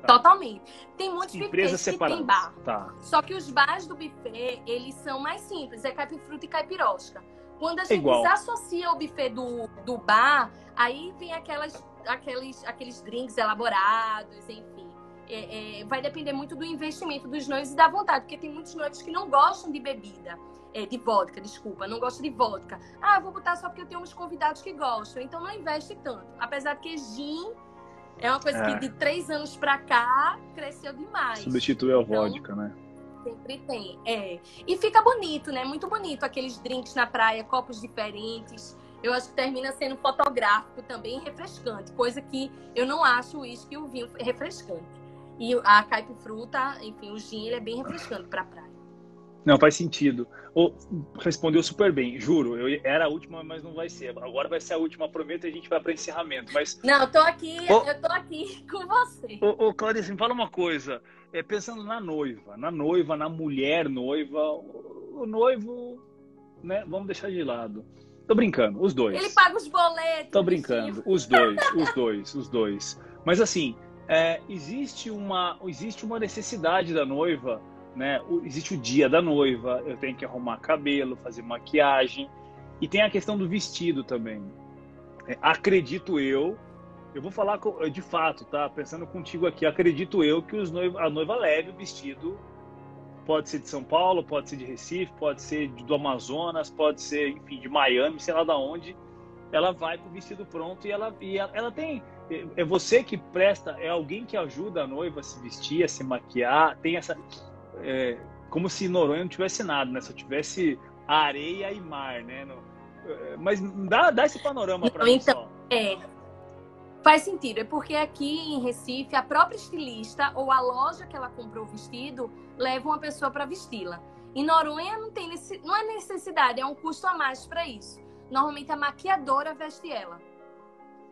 [0.00, 0.06] Tá.
[0.08, 0.88] Totalmente.
[0.96, 2.54] Tem muitos Empresas buffets que tem bar.
[2.64, 2.92] Tá.
[3.00, 5.84] Só que os bares do buffet, eles são mais simples.
[5.84, 7.22] É caipifruta e caipirosca.
[7.58, 13.02] Quando a gente é associa o buffet do, do bar, aí vem aquelas, aqueles, aqueles
[13.02, 14.88] drinks elaborados, enfim.
[15.28, 18.74] É, é, vai depender muito do investimento dos noivos e da vontade, porque tem muitos
[18.74, 20.36] noivos que não gostam de bebida,
[20.74, 22.78] é, de vodka, desculpa, não gostam de vodka.
[23.00, 26.26] Ah, vou botar só porque eu tenho uns convidados que gostam, então não investe tanto.
[26.38, 27.52] Apesar que gin
[28.18, 28.78] é uma coisa que é.
[28.78, 31.40] de três anos pra cá cresceu demais.
[31.40, 32.74] Substituiu a então, vodka, né?
[33.24, 34.40] Sempre tem, é.
[34.66, 35.64] E fica bonito, né?
[35.64, 38.76] Muito bonito aqueles drinks na praia, copos diferentes.
[39.02, 43.74] Eu acho que termina sendo fotográfico também refrescante, coisa que eu não acho o uísque
[43.74, 45.00] e o vinho refrescante.
[45.38, 48.79] E a caipifruta, enfim, o gin, ele é bem refrescante para praia.
[49.44, 50.26] Não, faz sentido.
[50.54, 50.72] Oh,
[51.18, 52.56] respondeu super bem, juro.
[52.56, 54.10] Eu, era a última, mas não vai ser.
[54.18, 56.52] Agora vai ser a última, prometo, e a gente vai para encerramento.
[56.52, 56.78] Mas...
[56.84, 59.38] Não, eu tô aqui, oh, eu tô aqui com você.
[59.40, 61.00] Ô, oh, oh, Clarice, me fala uma coisa.
[61.32, 66.02] É, pensando na noiva, na noiva, na mulher noiva, o, o noivo,
[66.62, 66.84] né?
[66.86, 67.84] Vamos deixar de lado.
[68.26, 69.16] Tô brincando, os dois.
[69.16, 70.30] Ele paga os boletos.
[70.30, 73.00] Tô brincando, os dois, os dois, os dois.
[73.24, 73.76] Mas assim,
[74.08, 77.60] é, existe, uma, existe uma necessidade da noiva
[78.00, 78.18] né?
[78.44, 82.30] Existe o dia da noiva, eu tenho que arrumar cabelo, fazer maquiagem.
[82.80, 84.42] E tem a questão do vestido também.
[85.28, 86.56] É, acredito eu,
[87.14, 87.60] eu vou falar
[87.92, 88.70] de fato, tá?
[88.70, 92.38] Pensando contigo aqui, acredito eu que os noiva, a noiva leve o vestido.
[93.26, 97.28] Pode ser de São Paulo, pode ser de Recife, pode ser do Amazonas, pode ser,
[97.28, 98.96] enfim, de Miami, sei lá da onde.
[99.52, 102.02] Ela vai com o vestido pronto e ela, e ela, ela tem.
[102.30, 105.88] É, é você que presta, é alguém que ajuda a noiva a se vestir, a
[105.88, 106.78] se maquiar.
[106.78, 107.14] Tem essa
[107.78, 108.18] é,
[108.48, 110.00] como se Noronha não tivesse nada, né?
[110.00, 112.44] Só tivesse areia e mar, né?
[112.44, 112.62] No,
[113.06, 115.48] é, mas dá, dá esse panorama para mim então, só.
[115.70, 115.98] É,
[117.02, 117.58] faz sentido.
[117.58, 121.68] É porque aqui em Recife, a própria estilista ou a loja que ela comprou o
[121.68, 124.00] vestido leva uma pessoa para vesti-la.
[124.34, 125.28] Em Noronha não, tem,
[125.64, 128.00] não é necessidade, é um custo a mais para isso.
[128.30, 130.20] Normalmente a maquiadora veste ela.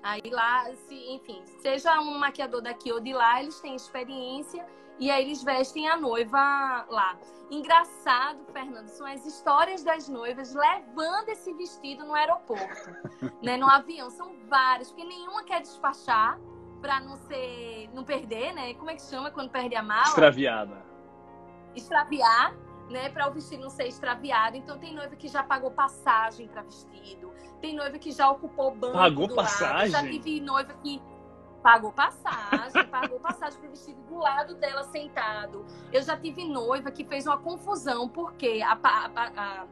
[0.02, 4.64] Aí lá, se, enfim, seja um maquiador daqui ou de lá, eles têm experiência
[4.98, 7.16] e aí eles vestem a noiva lá.
[7.50, 12.90] Engraçado, Fernando, são as histórias das noivas levando esse vestido no aeroporto,
[13.42, 14.10] né, no avião.
[14.10, 16.38] São várias, porque nenhuma quer despachar
[16.80, 18.74] para não ser, não perder, né?
[18.74, 20.08] Como é que chama quando perde a mala?
[20.08, 20.82] Extraviada.
[21.74, 22.54] Extraviar,
[22.90, 24.56] né, para o vestido não ser extraviado.
[24.56, 28.94] Então tem noiva que já pagou passagem para vestido, tem noiva que já ocupou banco
[28.94, 29.90] Pagou passagem?
[29.90, 30.04] Lado.
[30.04, 31.00] Já tive noiva que
[31.62, 35.66] Pagou passagem, pagou passagem para o vestido do lado dela sentado.
[35.92, 39.66] Eu já tive noiva que fez uma confusão, porque a, a, a,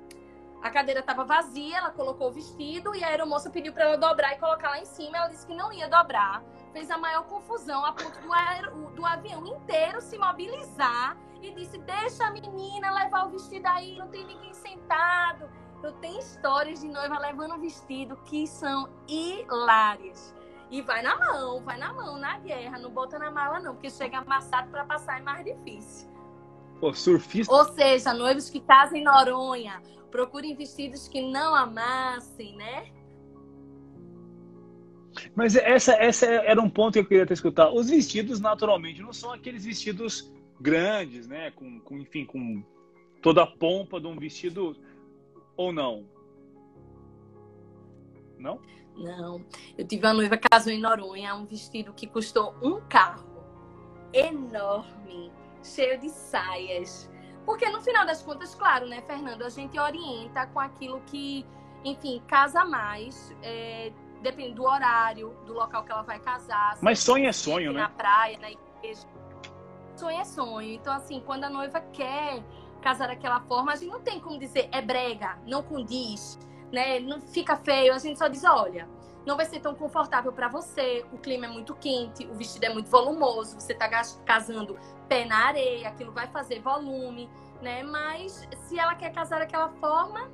[0.62, 4.32] a cadeira estava vazia, ela colocou o vestido e a aeromoça pediu para ela dobrar
[4.34, 5.16] e colocar lá em cima.
[5.16, 6.42] Ela disse que não ia dobrar.
[6.72, 11.78] Fez a maior confusão a ponto do, aer, do avião inteiro se mobilizar e disse:
[11.78, 15.48] Deixa a menina levar o vestido aí, não tem ninguém sentado.
[15.82, 20.34] Eu tenho histórias de noiva levando vestido que são hilárias.
[20.70, 23.88] E vai na mão, vai na mão, na guerra, não bota na mala não, porque
[23.88, 26.08] chega amassado para passar é mais difícil.
[26.80, 27.52] Pô, surfista.
[27.52, 32.92] Ou seja, noivos que casam em Noronha, procurem vestidos que não amassem, né?
[35.34, 37.70] Mas essa, essa era um ponto que eu queria te escutar.
[37.70, 41.50] Os vestidos, naturalmente, não são aqueles vestidos grandes, né?
[41.52, 42.62] Com, com enfim, com
[43.22, 44.76] toda a pompa de um vestido,
[45.56, 46.06] ou não?
[48.38, 48.60] Não?
[48.96, 49.44] Não.
[49.76, 53.24] Eu tive uma noiva que casou em Noronha, um vestido que custou um carro
[54.12, 55.30] enorme,
[55.62, 57.10] cheio de saias.
[57.44, 61.46] Porque no final das contas, claro, né, Fernando, a gente orienta com aquilo que,
[61.84, 63.92] enfim, casa mais, é,
[64.22, 66.76] depende do horário, do local que ela vai casar.
[66.80, 67.82] Mas sonho é sonho, né?
[67.82, 69.06] Na praia, na igreja.
[69.94, 70.72] Sonho é sonho.
[70.72, 72.42] Então, assim, quando a noiva quer
[72.82, 76.38] casar daquela forma, a gente não tem como dizer é brega, não condiz
[76.76, 77.00] né?
[77.00, 78.86] Não fica feio, a gente só diz, olha,
[79.24, 82.68] não vai ser tão confortável para você, o clima é muito quente, o vestido é
[82.68, 83.88] muito volumoso, você tá
[84.26, 87.30] casando pé na areia, aquilo vai fazer volume,
[87.62, 87.82] né?
[87.82, 90.30] Mas se ela quer casar daquela forma,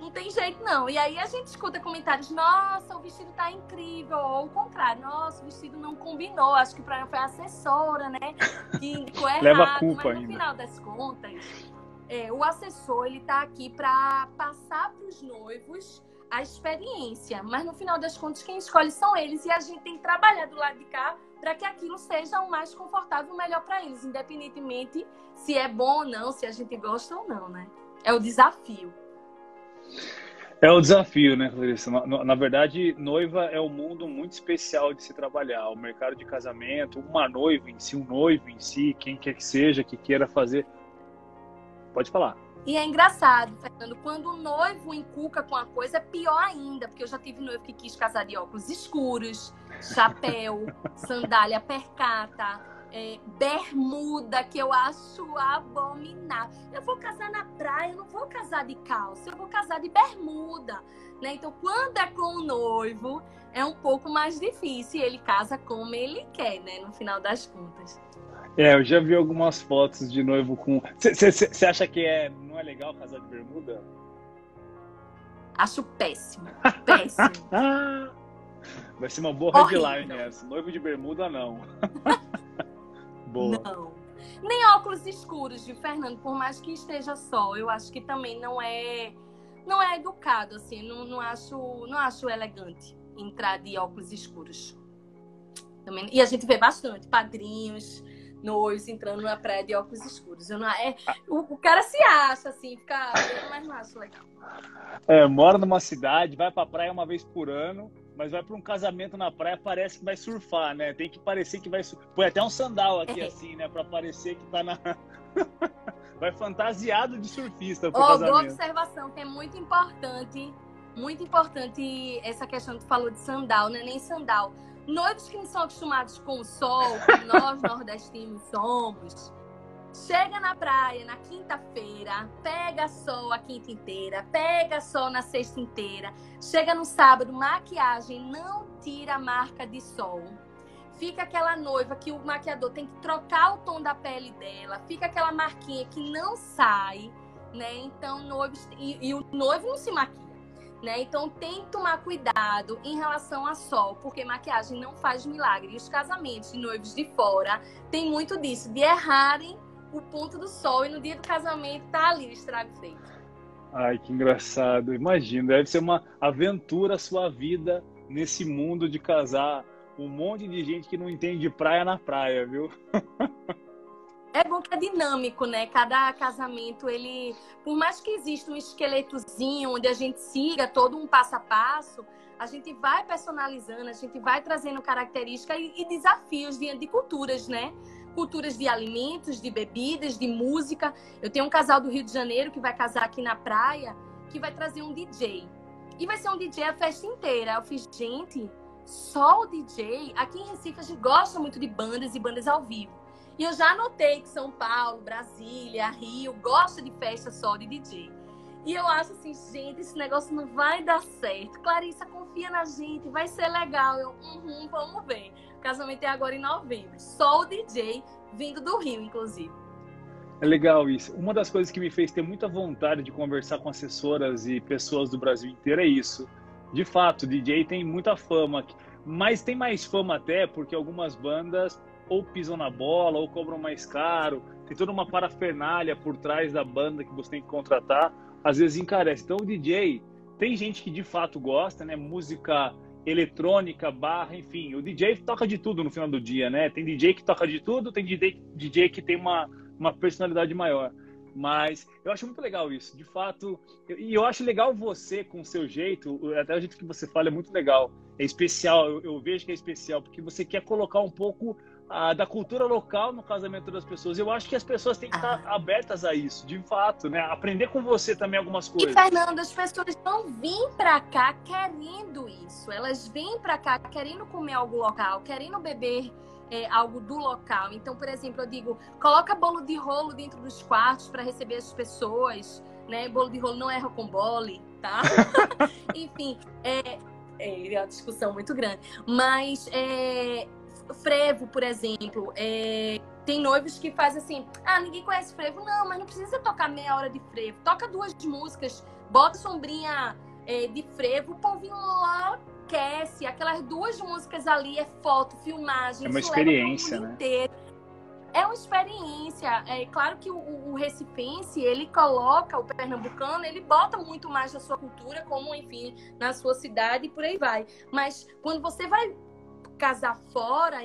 [0.00, 0.90] não tem jeito não.
[0.90, 5.40] E aí a gente escuta comentários, nossa, o vestido tá incrível, ou o contrário, nossa,
[5.42, 8.34] o vestido não combinou, acho que o problema foi a assessora, né?
[8.80, 10.32] Que indicou errado, Leva a culpa mas no ainda.
[10.32, 11.32] final das contas,
[12.08, 17.72] é, o assessor ele está aqui para passar para os noivos a experiência, mas no
[17.72, 20.78] final das contas quem escolhe são eles e a gente tem que trabalhar do lado
[20.78, 25.54] de cá para que aquilo seja o mais confortável, o melhor para eles, independentemente se
[25.54, 27.66] é bom ou não, se a gente gosta ou não, né?
[28.02, 28.92] É o desafio.
[30.60, 31.90] É o desafio, né, Clarissa?
[31.90, 35.68] Na, na, verdade, noiva é um mundo muito especial de se trabalhar.
[35.68, 39.44] O mercado de casamento, uma noiva em si, um noivo em si, quem quer que
[39.44, 40.64] seja, que queira fazer
[41.94, 42.36] Pode falar.
[42.66, 47.02] E é engraçado, Fernando, quando o noivo encuca com a coisa, é pior ainda, porque
[47.02, 49.54] eu já tive noivo que quis casar de óculos escuros,
[49.94, 50.66] chapéu,
[50.96, 56.58] sandália percata, é, bermuda, que eu acho abominável.
[56.72, 59.90] Eu vou casar na praia, eu não vou casar de calça, eu vou casar de
[59.90, 60.82] bermuda.
[61.20, 61.34] Né?
[61.34, 63.22] Então, quando é com o noivo,
[63.52, 65.02] é um pouco mais difícil.
[65.02, 66.80] Ele casa como ele quer, né?
[66.80, 68.00] No final das contas.
[68.56, 70.80] É, eu já vi algumas fotos de noivo com.
[70.98, 73.82] Você acha que é, não é legal casar de bermuda?
[75.56, 76.46] Acho péssimo.
[76.84, 77.30] Péssimo.
[78.98, 80.46] Vai ser uma boa headline essa.
[80.46, 81.60] Noivo de bermuda, não.
[83.26, 83.60] boa.
[83.64, 83.92] Não.
[84.42, 88.60] Nem óculos escuros, de Fernando, por mais que esteja sol, eu acho que também não
[88.60, 89.12] é
[89.66, 94.78] não é educado, assim, não, não, acho, não acho elegante entrar de óculos escuros.
[95.84, 98.02] Também, e a gente vê bastante padrinhos,
[98.44, 100.50] noivos entrando na praia de óculos escuros.
[100.50, 100.94] Eu não, é,
[101.26, 103.12] o, o cara se acha, assim, fica.
[103.50, 104.22] Mas não acho legal.
[105.08, 108.60] É, mora numa cidade, vai pra praia uma vez por ano, mas vai para um
[108.60, 110.92] casamento na praia, parece que vai surfar, né?
[110.92, 112.06] Tem que parecer que vai surfar.
[112.14, 113.26] Põe até um sandal aqui, é.
[113.26, 113.68] assim, né?
[113.68, 114.78] Para parecer que tá na.
[116.20, 118.32] vai fantasiado de surfista pro oh, casamento.
[118.32, 120.54] Boa observação, que é muito importante,
[120.94, 123.82] muito importante essa questão que tu falou de sandal, né?
[123.82, 124.52] Nem sandal.
[124.86, 129.32] Noivos que não são acostumados com o sol, como nós nordestinos somos,
[129.94, 136.12] chega na praia na quinta-feira, pega sol a quinta inteira, pega sol na sexta inteira,
[136.42, 140.22] chega no sábado, maquiagem, não tira a marca de sol.
[140.98, 145.06] Fica aquela noiva que o maquiador tem que trocar o tom da pele dela, fica
[145.06, 147.10] aquela marquinha que não sai,
[147.52, 147.76] né?
[147.78, 150.23] Então, noivos e, e o noivo não se maquia,
[150.84, 151.00] né?
[151.00, 155.72] Então, tem que tomar cuidado em relação a sol, porque maquiagem não faz milagre.
[155.72, 157.60] E os casamentos de noivos de fora
[157.90, 159.58] tem muito disso, de errarem
[159.92, 163.12] o ponto do sol e no dia do casamento tá ali o estrago feito.
[163.72, 164.94] Ai, que engraçado.
[164.94, 169.64] Imagina, deve ser uma aventura a sua vida nesse mundo de casar
[169.98, 172.70] um monte de gente que não entende praia na praia, viu?
[174.34, 175.68] É bom que é dinâmico, né?
[175.68, 181.06] Cada casamento, ele, por mais que exista um esqueletozinho onde a gente siga todo um
[181.06, 182.04] passo a passo,
[182.36, 187.46] a gente vai personalizando, a gente vai trazendo características e, e desafios de, de culturas,
[187.46, 187.72] né?
[188.16, 190.92] Culturas de alimentos, de bebidas, de música.
[191.22, 193.94] Eu tenho um casal do Rio de Janeiro que vai casar aqui na praia,
[194.30, 195.48] que vai trazer um DJ.
[195.96, 197.54] E vai ser um DJ a festa inteira.
[197.54, 198.50] Eu fiz, gente,
[198.84, 202.64] só o DJ, aqui em Recife a gente gosta muito de bandas e bandas ao
[202.64, 203.03] vivo.
[203.38, 208.10] E eu já notei que São Paulo, Brasília, Rio gosta de festa só de DJ.
[208.64, 211.60] E eu acho assim, gente, esse negócio não vai dar certo.
[211.60, 213.98] Clarissa, confia na gente, vai ser legal.
[213.98, 215.32] Eu, uhum, vamos ver.
[215.56, 216.98] O casamento é agora em novembro.
[216.98, 219.52] Só o DJ vindo do Rio, inclusive.
[220.40, 221.14] É legal isso.
[221.14, 225.10] Uma das coisas que me fez ter muita vontade de conversar com assessoras e pessoas
[225.10, 226.26] do Brasil inteiro é isso
[226.74, 228.64] de fato, DJ tem muita fama,
[229.06, 233.86] mas tem mais fama até porque algumas bandas ou pisam na bola ou cobram mais
[233.86, 238.58] caro, tem toda uma parafernália por trás da banda que você tem que contratar, às
[238.58, 239.24] vezes encarece.
[239.24, 240.02] Então o DJ,
[240.38, 241.96] tem gente que de fato gosta, né?
[241.96, 242.74] Música
[243.06, 246.70] eletrônica, barra, enfim, o DJ toca de tudo no final do dia, né?
[246.70, 249.48] Tem DJ que toca de tudo, tem DJ, DJ que tem uma,
[249.78, 250.90] uma personalidade maior.
[251.34, 253.58] Mas eu acho muito legal isso, de fato.
[253.98, 257.28] E eu acho legal você, com o seu jeito, até o jeito que você fala
[257.28, 257.90] é muito legal.
[258.18, 261.56] É especial, eu, eu vejo que é especial, porque você quer colocar um pouco
[261.88, 264.18] ah, da cultura local no casamento das pessoas.
[264.18, 265.54] Eu acho que as pessoas têm que estar ah.
[265.54, 267.20] abertas a isso, de fato, né?
[267.20, 268.90] Aprender com você também algumas coisas.
[268.90, 272.70] E, Fernando, as pessoas não vêm para cá querendo isso.
[272.72, 276.10] Elas vêm para cá querendo comer algo local, querendo beber
[276.50, 277.72] é, algo do local.
[277.72, 281.72] Então, por exemplo, eu digo, coloca bolo de rolo dentro dos quartos para receber as
[281.72, 283.08] pessoas, né?
[283.08, 285.02] Bolo de rolo não é rocambole, tá?
[285.94, 286.98] Enfim, é,
[287.38, 288.80] é, é uma discussão muito grande.
[289.06, 290.46] Mas é,
[290.92, 295.64] frevo, por exemplo, é, tem noivos que fazem assim, ah, ninguém conhece frevo.
[295.64, 297.58] Não, mas não precisa tocar meia hora de frevo.
[297.64, 300.16] Toca duas músicas, bota sombrinha
[300.46, 303.26] é, de frevo, o povinho lá esquece.
[303.26, 306.06] Aquelas duas músicas ali é foto, filmagem.
[306.06, 307.12] É uma experiência, né?
[307.12, 307.52] Inteiro.
[308.32, 309.62] É uma experiência.
[309.68, 314.58] É claro que o, o recifense, ele coloca, o pernambucano, ele bota muito mais da
[314.58, 317.64] sua cultura, como, enfim, na sua cidade e por aí vai.
[317.92, 319.14] Mas quando você vai
[319.84, 320.78] casar fora,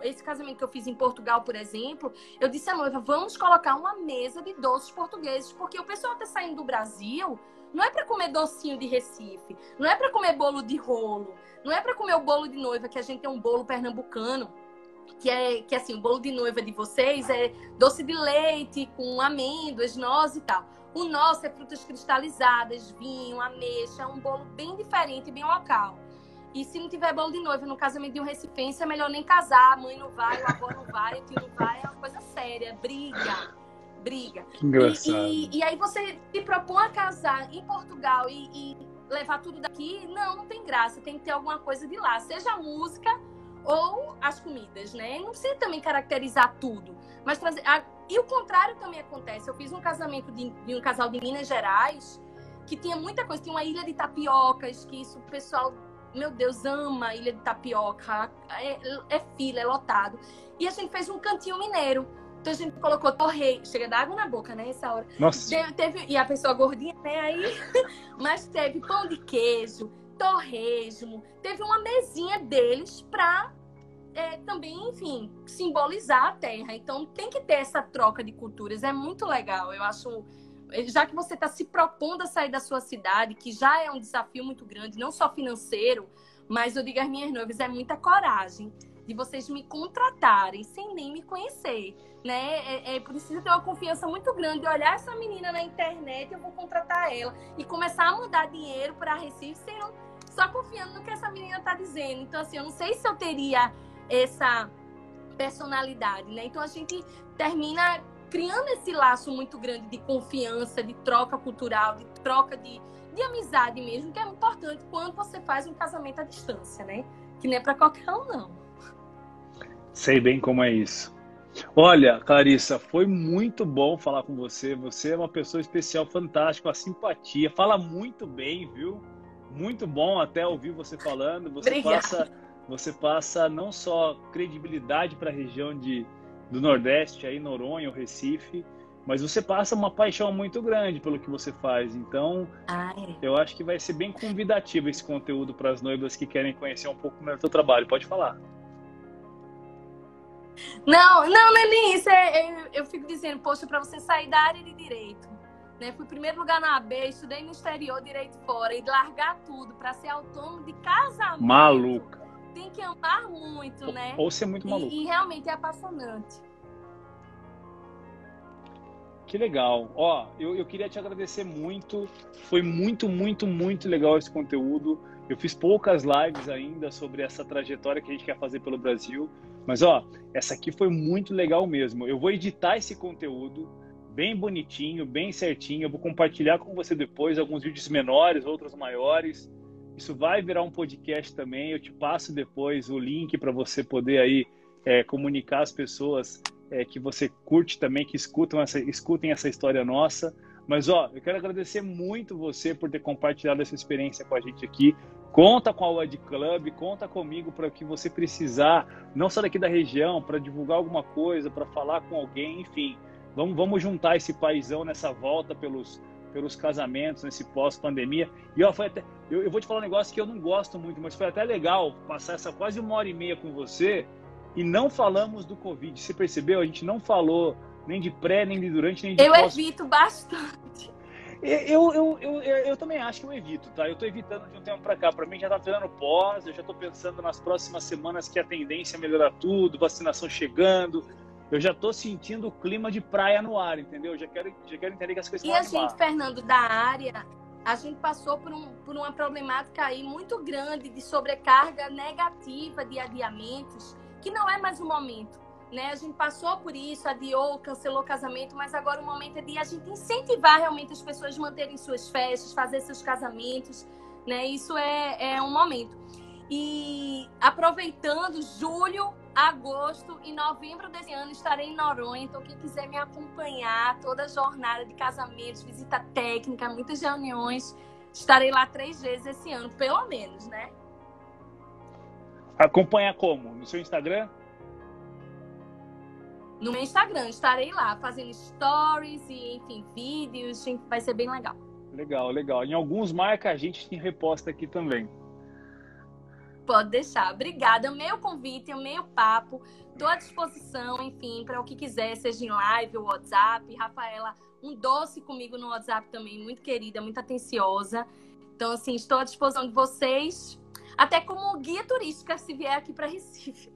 [0.00, 3.74] esse casamento que eu fiz em Portugal, por exemplo, eu disse à noiva, vamos colocar
[3.74, 7.36] uma mesa de doces portugueses, porque o pessoal está saindo do Brasil
[7.72, 11.34] não é para comer docinho de Recife, não é para comer bolo de rolo,
[11.64, 14.48] não é para comer o bolo de noiva, que a gente tem um bolo pernambucano,
[15.18, 19.20] que é que assim, o bolo de noiva de vocês é doce de leite com
[19.20, 20.64] amêndoas, nozes e tal.
[20.94, 25.98] O nosso é frutas cristalizadas, vinho, ameixa, um bolo bem diferente, bem local.
[26.54, 29.22] E se não tiver bolo de noiva no casamento de um recifense, é melhor nem
[29.22, 29.72] casar.
[29.72, 31.80] A mãe não vai, o avô não vai, o tio não vai.
[31.82, 33.64] É uma coisa séria, briga
[34.04, 34.46] briga.
[34.62, 35.26] Engraçado.
[35.26, 38.76] E, e, e, aí você se propõe a casar em Portugal e, e,
[39.08, 42.52] levar tudo daqui, não, não tem graça, tem que ter alguma coisa de lá, seja
[42.52, 43.10] a música
[43.64, 45.18] ou as comidas, né?
[45.18, 46.94] Não precisa também caracterizar tudo,
[47.24, 47.62] mas trazer.
[48.08, 49.48] E o contrário também acontece.
[49.48, 52.20] Eu fiz um casamento de, de um casal de Minas Gerais
[52.66, 55.72] que tinha muita coisa, tinha uma ilha de tapiocas, que isso o pessoal
[56.14, 58.78] meu Deus, ama a Ilha de Tapioca, é,
[59.16, 60.18] é, fila, é lotado.
[60.58, 62.06] E a gente fez um cantinho mineiro
[62.40, 64.68] Então a gente colocou torresmo, chega da água na boca, né?
[64.68, 65.06] Essa hora.
[65.18, 65.48] Nossa.
[65.50, 67.20] Teve, teve- e a pessoa gordinha, né?
[67.20, 67.42] Aí,
[68.20, 73.52] mas teve pão de queijo, torresmo, teve uma mesinha deles para
[74.46, 76.74] também, enfim, simbolizar a terra.
[76.74, 79.72] Então tem que ter essa troca de culturas, é muito legal.
[79.72, 80.24] Eu acho,
[80.86, 84.00] já que você está se propondo a sair da sua cidade, que já é um
[84.00, 86.08] desafio muito grande, não só financeiro,
[86.48, 88.72] mas eu digo às minhas noivas, é muita coragem
[89.06, 91.94] de vocês me contratarem sem nem me conhecer,
[92.24, 92.56] né?
[92.66, 96.38] É, é preciso ter uma confiança muito grande de olhar essa menina na internet, eu
[96.38, 99.94] vou contratar ela e começar a mandar dinheiro para Recife sem eu-
[100.30, 102.22] só confiando no que essa menina tá dizendo.
[102.22, 103.72] Então assim, eu não sei se eu teria
[104.08, 104.70] essa
[105.36, 106.46] personalidade, né?
[106.46, 107.04] Então a gente
[107.36, 108.02] termina
[108.34, 112.80] criando esse laço muito grande de confiança, de troca cultural, de troca de,
[113.14, 117.04] de amizade mesmo, que é importante quando você faz um casamento à distância, né?
[117.40, 118.50] Que não é para qualquer um, não.
[119.92, 121.14] Sei bem como é isso.
[121.76, 124.74] Olha, Clarissa, foi muito bom falar com você.
[124.74, 127.48] Você é uma pessoa especial, fantástica, uma simpatia.
[127.48, 129.00] Fala muito bem, viu?
[129.52, 131.52] Muito bom até ouvir você falando.
[131.52, 131.94] Você Obrigada.
[131.94, 132.32] passa,
[132.68, 136.04] você passa não só credibilidade para a região de,
[136.50, 138.64] do Nordeste, aí Noronha, o Recife,
[139.06, 141.94] mas você passa uma paixão muito grande pelo que você faz.
[141.94, 143.16] Então, é.
[143.20, 146.88] eu acho que vai ser bem convidativo esse conteúdo para as noivas que querem conhecer
[146.88, 147.86] um pouco melhor do seu trabalho.
[147.86, 148.38] Pode falar.
[150.86, 152.08] Não, não, não é nem isso.
[152.08, 155.28] É, é- eu fico dizendo, poxa, para você sair da área de direito,
[155.80, 155.92] né?
[155.92, 160.08] Fui primeiro lugar na AB, estudei no exterior, direito fora, e largar tudo para ser
[160.08, 161.42] autônomo de casamento.
[161.42, 162.23] Maluca.
[162.54, 164.14] Tem que amar muito, né?
[164.16, 164.92] Ou ser muito maluco.
[164.92, 166.40] E, e realmente é apaixonante.
[169.26, 169.90] Que legal.
[169.96, 172.08] Ó, eu, eu queria te agradecer muito.
[172.44, 175.00] Foi muito, muito, muito legal esse conteúdo.
[175.28, 179.28] Eu fiz poucas lives ainda sobre essa trajetória que a gente quer fazer pelo Brasil.
[179.66, 182.06] Mas, ó, essa aqui foi muito legal mesmo.
[182.06, 183.68] Eu vou editar esse conteúdo
[184.10, 185.86] bem bonitinho, bem certinho.
[185.86, 189.50] Eu vou compartilhar com você depois alguns vídeos menores, outros maiores.
[189.96, 191.70] Isso vai virar um podcast também.
[191.70, 194.46] Eu te passo depois o link para você poder aí
[194.84, 199.84] é, comunicar às pessoas é, que você curte também, que escutam essa, escutem essa história
[199.84, 200.34] nossa.
[200.66, 204.64] Mas, ó, eu quero agradecer muito você por ter compartilhado essa experiência com a gente
[204.64, 204.96] aqui.
[205.30, 209.58] Conta com a WED Club, conta comigo para o que você precisar, não só daqui
[209.58, 212.96] da região, para divulgar alguma coisa, para falar com alguém, enfim.
[213.34, 216.00] Vamos, vamos juntar esse paizão nessa volta pelos,
[216.34, 218.28] pelos casamentos, nesse pós-pandemia.
[218.56, 220.78] E ó, foi até, eu, eu vou te falar um negócio que eu não gosto
[220.78, 224.04] muito, mas foi até legal passar essa quase uma hora e meia com você
[224.56, 225.98] e não falamos do Covid.
[225.98, 226.60] Você percebeu?
[226.60, 227.56] A gente não falou
[227.86, 229.56] nem de pré, nem de durante, nem de Eu pós.
[229.56, 230.92] evito bastante.
[231.40, 233.86] Eu, eu, eu, eu, eu também acho que eu evito, tá?
[233.86, 235.12] Eu tô evitando de um tempo pra cá.
[235.12, 238.44] Pra mim já tá virando pós, eu já tô pensando nas próximas semanas que a
[238.44, 241.04] tendência é melhorar tudo, vacinação chegando.
[241.54, 244.14] Eu já tô sentindo o clima de praia no ar, entendeu?
[244.14, 247.24] Eu já quero, já quero entender que as coisas E a gente, Fernando, da área,
[247.64, 252.98] a gente passou por, um, por uma problemática aí muito grande de sobrecarga negativa de
[252.98, 255.38] adiamentos, que não é mais o momento.
[255.70, 255.92] Né?
[255.92, 259.56] A gente passou por isso, adiou, cancelou o casamento, mas agora o momento é de
[259.56, 263.86] a gente incentivar realmente as pessoas a manterem suas festas, fazer seus casamentos.
[264.26, 264.44] Né?
[264.44, 265.96] Isso é, é um momento.
[266.50, 272.24] E aproveitando, julho, agosto e novembro desse ano estarei em Noronha.
[272.24, 277.76] Então, quem quiser me acompanhar, toda a jornada de casamentos, visita técnica, muitas reuniões,
[278.12, 280.70] estarei lá três vezes esse ano, pelo menos, né?
[282.58, 283.50] Acompanhar como?
[283.54, 284.28] No seu Instagram?
[286.60, 290.64] No meu Instagram, estarei lá fazendo stories e, enfim, vídeos.
[290.88, 291.56] Vai ser bem legal.
[291.92, 292.64] Legal, legal.
[292.64, 295.08] Em alguns marca a gente tem reposta aqui também.
[296.66, 297.32] Pode deixar.
[297.32, 297.88] Obrigada.
[297.88, 299.60] Amei o convite, amei o papo.
[299.92, 303.74] Estou à disposição, enfim, para o que quiser, seja em live ou WhatsApp.
[303.76, 308.06] Rafaela, um doce comigo no WhatsApp também, muito querida, muito atenciosa.
[308.56, 310.58] Então, assim, estou à disposição de vocês,
[310.96, 313.70] até como guia turística, se vier aqui para Recife.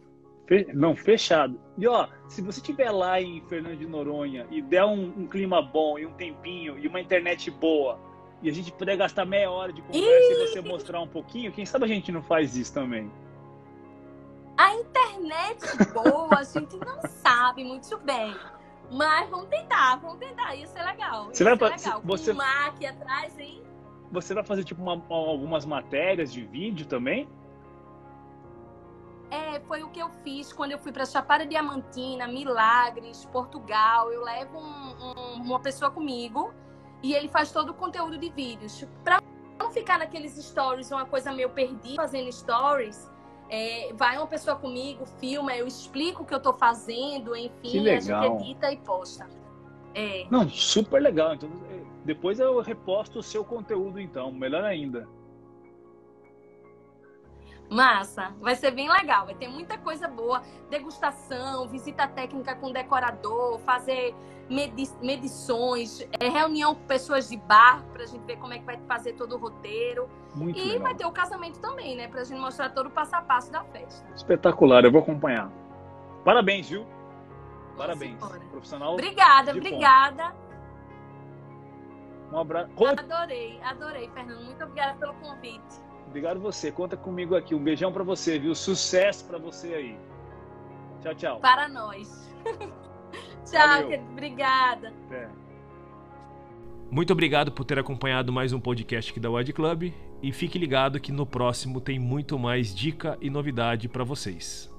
[0.47, 1.61] Fe- Não, fechado.
[1.77, 5.61] E ó, se você estiver lá em Fernando de Noronha e der um, um clima
[5.61, 7.99] bom e um tempinho e uma internet boa
[8.43, 11.67] e a gente puder gastar meia hora de conversa e você mostrar um pouquinho, quem
[11.67, 13.11] sabe a gente não faz isso também.
[14.57, 15.61] A internet
[15.93, 18.35] boa, a gente não sabe muito bem.
[18.91, 20.55] Mas vamos tentar, vamos tentar.
[20.55, 21.27] Ia ser legal.
[21.33, 22.03] Você vai ser fa- legal.
[22.05, 23.63] você- Com aqui atrás, hein?
[24.11, 27.29] Você vai fazer tipo uma- algumas matérias de vídeo também?
[29.31, 34.11] É, foi o que eu fiz quando eu fui para Chapada Diamantina, Milagres, Portugal.
[34.11, 34.95] Eu levo um-
[35.39, 36.53] um- uma pessoa comigo
[37.03, 38.87] e ele faz todo o conteúdo de vídeos.
[39.05, 39.23] Para
[39.59, 43.11] não ficar naqueles stories, uma coisa meio perdida fazendo stories,
[43.51, 47.99] É, vai uma pessoa comigo, filma, eu explico o que eu estou fazendo, enfim, a
[47.99, 49.27] gente edita e posta.
[49.95, 50.27] É.
[50.31, 51.33] Não, super legal.
[51.35, 55.09] Então, é, depois eu reposto o seu conteúdo, então, melhor ainda.
[57.71, 63.59] Massa, vai ser bem legal, vai ter muita coisa boa, degustação, visita técnica com decorador,
[63.61, 64.15] fazer
[64.49, 68.65] medi medições, é, reunião com pessoas de bar para a gente ver como é que
[68.65, 70.09] vai fazer todo o roteiro.
[70.35, 70.83] Muito e legal.
[70.83, 73.51] vai ter o casamento também, né, para a gente mostrar todo o passo a passo
[73.51, 74.07] da festa.
[74.15, 75.51] Espetacular, eu vou acompanhar.
[76.25, 76.87] Parabéns, viu?
[77.77, 78.19] Parabéns,
[78.51, 78.95] profissional.
[78.95, 80.35] Obrigada, obrigada.
[82.33, 82.71] Um abraço.
[82.99, 84.45] Adorei, adorei, Fernando.
[84.45, 85.89] Muito obrigada pelo convite.
[86.07, 86.73] Obrigado você.
[86.73, 87.55] Conta comigo aqui.
[87.55, 88.55] Um beijão para você, viu?
[88.55, 89.99] Sucesso para você aí.
[91.03, 91.41] Tchau, tchau.
[91.41, 92.29] Para nós.
[93.51, 94.05] tchau, querido.
[94.13, 94.93] Obrigada.
[95.11, 95.29] É.
[96.91, 99.93] Muito obrigado por ter acompanhado mais um podcast aqui da Wed Club
[100.23, 104.71] e fique ligado que no próximo tem muito mais dica e novidade para vocês.